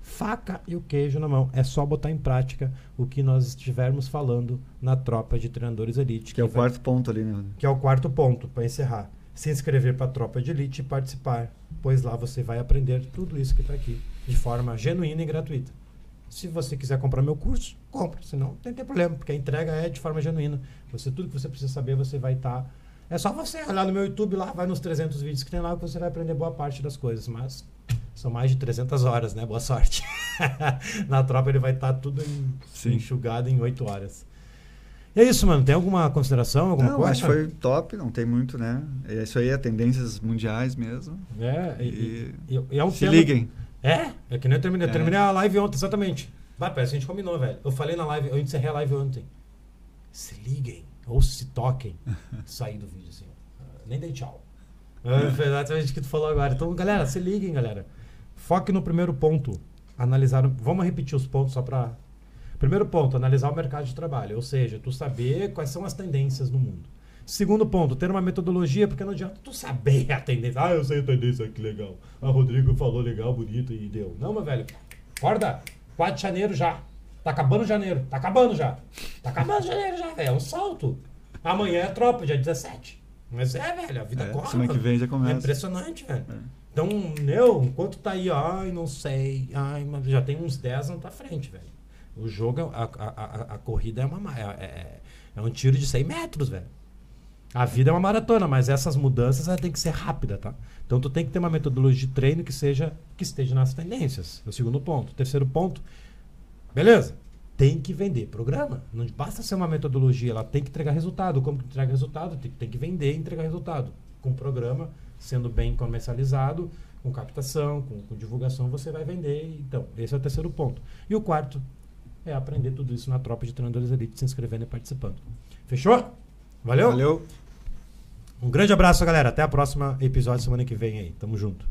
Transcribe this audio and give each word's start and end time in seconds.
faca 0.09 0.61
e 0.67 0.75
o 0.75 0.81
queijo 0.81 1.21
na 1.21 1.29
mão. 1.29 1.51
É 1.53 1.63
só 1.63 1.85
botar 1.85 2.11
em 2.11 2.17
prática 2.17 2.73
o 2.97 3.07
que 3.07 3.23
nós 3.23 3.49
estivermos 3.49 4.09
falando 4.09 4.61
na 4.81 4.97
tropa 4.97 5.39
de 5.39 5.49
treinadores 5.49 5.99
elite. 5.99 6.27
Que, 6.27 6.35
que 6.37 6.41
é 6.41 6.45
o 6.45 6.49
vai, 6.49 6.63
quarto 6.63 6.81
ponto 6.81 7.11
ali, 7.11 7.23
né? 7.23 7.45
Que 7.59 7.67
é 7.67 7.69
o 7.69 7.77
quarto 7.77 8.11
ponto, 8.11 8.49
para 8.49 8.65
encerrar. 8.65 9.11
Se 9.35 9.51
inscrever 9.51 9.97
para 9.97 10.07
a 10.07 10.11
tropa 10.11 10.43
de 10.43 10.51
elite 10.51 10.81
e 10.81 10.85
participar, 10.85 11.53
pois 11.81 12.03
lá 12.03 12.17
você 12.17 12.43
vai 12.43 12.59
aprender 12.59 13.07
tudo 13.07 13.39
isso 13.39 13.55
que 13.55 13.61
está 13.61 13.75
aqui, 13.75 14.01
de 14.27 14.37
forma 14.37 14.77
genuína 14.77 15.23
e 15.23 15.27
gratuita. 15.27 15.71
Se 16.29 16.49
você 16.49 16.77
quiser 16.77 16.99
comprar 16.99 17.23
meu 17.23 17.37
curso, 17.37 17.77
compra. 17.91 18.21
Senão, 18.23 18.57
não 18.65 18.73
tem 18.73 18.85
problema, 18.85 19.15
porque 19.15 19.33
a 19.33 19.35
entrega 19.35 19.73
é 19.73 19.89
de 19.89 20.01
forma 20.01 20.21
genuína. 20.21 20.61
Você 20.91 21.11
Tudo 21.11 21.29
que 21.29 21.39
você 21.39 21.49
precisa 21.49 21.73
saber, 21.73 21.95
você 21.95 22.19
vai 22.19 22.33
estar... 22.33 22.63
Tá 22.63 22.71
é 23.11 23.17
só 23.17 23.33
você 23.33 23.63
olhar 23.65 23.87
no 23.87 23.93
meu 23.93 24.05
YouTube 24.05 24.37
lá, 24.37 24.53
vai 24.53 24.67
nos 24.67 24.81
300 24.81 25.23
vídeos 25.23 25.43
que 25.43 25.51
tem 25.51 25.61
lá, 25.61 25.75
que 25.75 25.81
você 25.81 25.99
vai 25.99 26.09
aprender 26.09 26.35
boa 26.35 26.51
parte 26.51 26.83
das 26.83 26.95
coisas. 26.95 27.27
Mas 27.27 27.65
são 28.19 28.31
mais 28.33 28.51
de 28.51 28.57
300 28.57 29.05
horas, 29.05 29.33
né? 29.35 29.47
Boa 29.47 29.61
sorte. 29.61 30.03
Na 31.09 31.23
tropa 31.23 31.51
ele 31.51 31.59
vai 31.61 31.73
estar 31.73 31.93
tudo 31.95 32.21
em- 32.23 32.53
Sim. 32.75 32.95
enxugado 32.95 33.49
em 33.49 33.61
8 33.61 33.85
horas. 33.89 34.27
E 35.15 35.21
é 35.21 35.25
isso, 35.25 35.47
mano. 35.47 35.65
Tem 35.65 35.75
alguma 35.75 36.11
consideração, 36.11 36.71
alguma 36.71 36.91
Não, 36.91 36.97
coisa? 36.97 37.13
acho 37.13 37.21
que 37.23 37.27
foi 37.27 37.47
top, 37.49 37.97
não 37.97 38.11
tem 38.11 38.25
muito, 38.25 38.59
né? 38.59 38.83
É 39.09 39.23
Isso 39.23 39.39
aí 39.39 39.49
é 39.51 39.57
tendências 39.57 40.19
mundiais 40.21 40.75
mesmo. 40.75 41.19
É, 41.39 41.77
e, 41.81 42.35
E, 42.49 42.55
e- 42.57 42.65
e 42.73 42.79
é 42.79 42.85
um 42.85 42.91
se 42.91 43.01
tema- 43.01 43.13
liguem. 43.13 43.49
É, 43.83 44.11
é 44.31 44.39
que 44.39 44.49
nem 44.49 44.57
eu 44.57 44.63
terminei. 44.63 44.87
Eu 44.87 44.91
É. 44.91 44.93
terminei 44.93 45.19
a 45.19 45.31
live 45.31 45.59
ontem, 45.61 45.77
exatamente. 45.77 46.33
Vai, 46.59 46.75
parece 46.75 46.91
que 46.91 46.97
a 46.97 47.01
gente 47.01 47.09
combinou, 47.09 47.39
velho. 47.39 47.59
Eu 47.65 47.71
falei 47.71 47.95
na 47.95 48.05
live, 48.05 48.29
eu 48.31 48.39
encerrei 48.39 48.69
a 48.69 48.73
live 48.73 48.95
ontem. 48.97 49.25
Se 50.11 50.35
liguem, 50.41 50.85
ou 51.07 51.23
se 51.23 51.47
toquem. 51.47 51.95
Saí 52.45 52.77
do 52.79 52.87
vídeo 52.89 53.09
assim. 53.11 53.27
Nem 53.87 54.01
dei 54.01 54.11
tchau. 54.13 54.43
É 55.05 55.27
exatamente 55.47 55.93
o 55.93 55.95
que 55.95 56.01
tu 56.01 56.09
falou 56.09 56.27
agora. 56.29 56.53
Então, 56.55 56.75
galera, 56.75 57.07
se 57.07 57.21
liguem, 57.21 57.53
galera. 57.53 57.87
Foque 58.39 58.73
no 58.73 58.81
primeiro 58.83 59.13
ponto. 59.13 59.61
Analisar. 59.97 60.47
Vamos 60.47 60.85
repetir 60.85 61.15
os 61.17 61.27
pontos 61.27 61.53
só 61.53 61.61
pra. 61.63 61.93
Primeiro 62.59 62.87
ponto, 62.87 63.17
analisar 63.17 63.51
o 63.51 63.55
mercado 63.55 63.85
de 63.85 63.95
trabalho. 63.95 64.37
Ou 64.37 64.43
seja, 64.43 64.79
tu 64.83 64.91
saber 64.91 65.53
quais 65.53 65.71
são 65.71 65.85
as 65.85 65.93
tendências 65.93 66.51
no 66.51 66.59
mundo. 66.59 66.89
Segundo 67.25 67.67
ponto, 67.67 67.95
ter 67.95 68.11
uma 68.11 68.23
metodologia, 68.23 68.89
porque 68.89 69.05
não 69.05 69.13
adianta 69.13 69.35
tu 69.45 69.53
saber 69.53 70.11
a 70.11 70.21
tendência. 70.21 70.61
Ah, 70.63 70.71
eu 70.71 70.83
sei 70.83 71.01
a 71.01 71.03
tendência, 71.03 71.47
que 71.49 71.61
legal. 71.61 71.97
Ah, 72.23 72.31
Rodrigo 72.31 72.75
falou 72.75 73.01
legal, 73.03 73.35
bonito 73.35 73.73
e 73.73 73.89
deu. 73.89 74.17
Não, 74.19 74.33
meu 74.33 74.43
velho. 74.43 74.65
Acorda. 75.19 75.61
4 75.97 76.15
de 76.17 76.23
janeiro 76.23 76.55
já. 76.55 76.81
Tá 77.23 77.31
acabando 77.33 77.67
janeiro. 77.67 78.07
Tá 78.09 78.17
acabando 78.17 78.55
já. 78.57 78.79
Tá 79.23 79.31
acabando 79.31 79.67
janeiro 79.67 79.99
já, 79.99 80.15
velho. 80.15 80.29
É 80.29 80.33
um 80.33 80.41
salto. 80.41 80.99
Amanhã 81.45 81.81
é 81.81 81.87
tropa, 81.89 82.25
dia 82.25 82.37
17. 82.39 83.03
Mas 83.31 83.55
é, 83.55 83.75
velho, 83.87 84.01
a 84.01 84.05
vida 84.05 84.25
É, 84.25 84.31
corre. 84.31 84.47
semana 84.49 84.73
que 84.73 84.79
vem 84.79 84.99
já 84.99 85.05
É 85.05 85.09
começa. 85.09 85.39
impressionante, 85.39 86.05
velho. 86.07 86.25
É. 86.31 86.35
Então, 86.79 86.89
meu, 87.25 87.65
enquanto 87.65 87.99
tá 87.99 88.13
aí, 88.13 88.31
ai, 88.31 88.71
não 88.71 88.87
sei, 88.87 89.49
ai, 89.53 89.85
mas 89.85 90.05
já 90.05 90.23
tem 90.23 90.37
uns 90.41 90.57
10 90.57 90.91
na 90.91 90.97
tua 90.99 91.11
frente, 91.11 91.51
velho. 91.51 91.65
O 92.17 92.29
jogo, 92.29 92.71
a, 92.73 92.85
a, 92.85 93.55
a, 93.55 93.59
corrida 93.59 94.03
é, 94.03 94.07
uma, 94.07 94.21
ma- 94.21 94.39
é, 94.39 94.43
é, 94.45 95.01
é 95.35 95.43
um 95.43 95.51
tiro 95.51 95.77
de 95.77 95.85
100 95.85 96.05
metros, 96.05 96.49
velho. 96.49 96.67
A 97.53 97.65
vida 97.65 97.91
é 97.91 97.93
uma 97.93 97.99
maratona, 97.99 98.47
mas 98.47 98.69
essas 98.69 98.95
mudanças 98.95 99.49
ela 99.49 99.57
tem 99.57 99.73
que 99.73 99.81
ser 99.81 99.91
rápida, 99.91 100.39
tá? 100.39 100.55
Então 100.87 101.01
tu 101.01 101.11
tem 101.11 101.27
que 101.27 101.33
ter 101.33 101.41
uma 101.41 101.51
metodologia 101.51 102.07
de 102.07 102.15
treino 102.15 102.45
que 102.45 102.53
seja 102.53 102.93
que 103.17 103.25
esteja 103.25 103.57
nas 103.57 103.75
tendências. 103.75 104.41
É 104.47 104.49
o 104.49 104.53
segundo 104.53 104.81
ponto. 104.81 105.13
Terceiro 105.15 105.47
ponto, 105.47 105.83
beleza? 106.73 107.17
Tem 107.57 107.81
que 107.81 107.93
vender 107.93 108.27
programa. 108.27 108.85
Não 108.93 109.05
basta 109.07 109.43
ser 109.43 109.57
uma 109.57 109.67
metodologia, 109.67 110.31
ela 110.31 110.45
tem 110.45 110.63
que 110.63 110.71
entregar 110.71 110.93
resultado. 110.93 111.43
Como 111.43 111.59
que 111.59 111.65
entrega 111.65 111.91
resultado? 111.91 112.37
Tem, 112.37 112.53
tem 112.53 112.71
que 112.71 112.79
vender 112.79 113.15
e 113.15 113.17
entregar 113.17 113.43
resultado. 113.43 113.93
Com 114.21 114.33
programa 114.33 114.91
sendo 115.19 115.49
bem 115.49 115.75
comercializado, 115.75 116.71
com 117.03 117.13
captação, 117.13 117.83
com, 117.83 118.03
com 118.03 118.17
divulgação, 118.17 118.69
você 118.69 118.91
vai 118.91 119.05
vender. 119.05 119.59
Então, 119.61 119.87
esse 119.97 120.15
é 120.15 120.17
o 120.17 120.21
terceiro 120.21 120.51
ponto. 120.51 120.81
E 121.09 121.15
o 121.15 121.21
quarto 121.21 121.61
é 122.25 122.33
aprender 122.33 122.73
tudo 122.73 122.95
isso 122.95 123.09
na 123.11 123.19
tropa 123.19 123.47
de 123.47 123.53
treinadores 123.53 123.91
elite, 123.91 124.19
se 124.19 124.25
inscrevendo 124.25 124.65
e 124.65 124.67
participando. 124.67 125.17
Fechou? 125.67 126.13
Valeu? 126.65 126.91
Valeu. 126.91 127.27
Um 128.43 128.51
grande 128.51 128.73
abraço, 128.73 129.05
galera. 129.05 129.31
Até 129.31 129.43
a 129.43 129.49
próxima 129.49 129.97
episódio 130.01 130.45
semana 130.45 130.65
que 130.65 130.75
vem 130.75 130.99
aí. 130.99 131.11
Tamo 131.19 131.37
junto. 131.37 131.67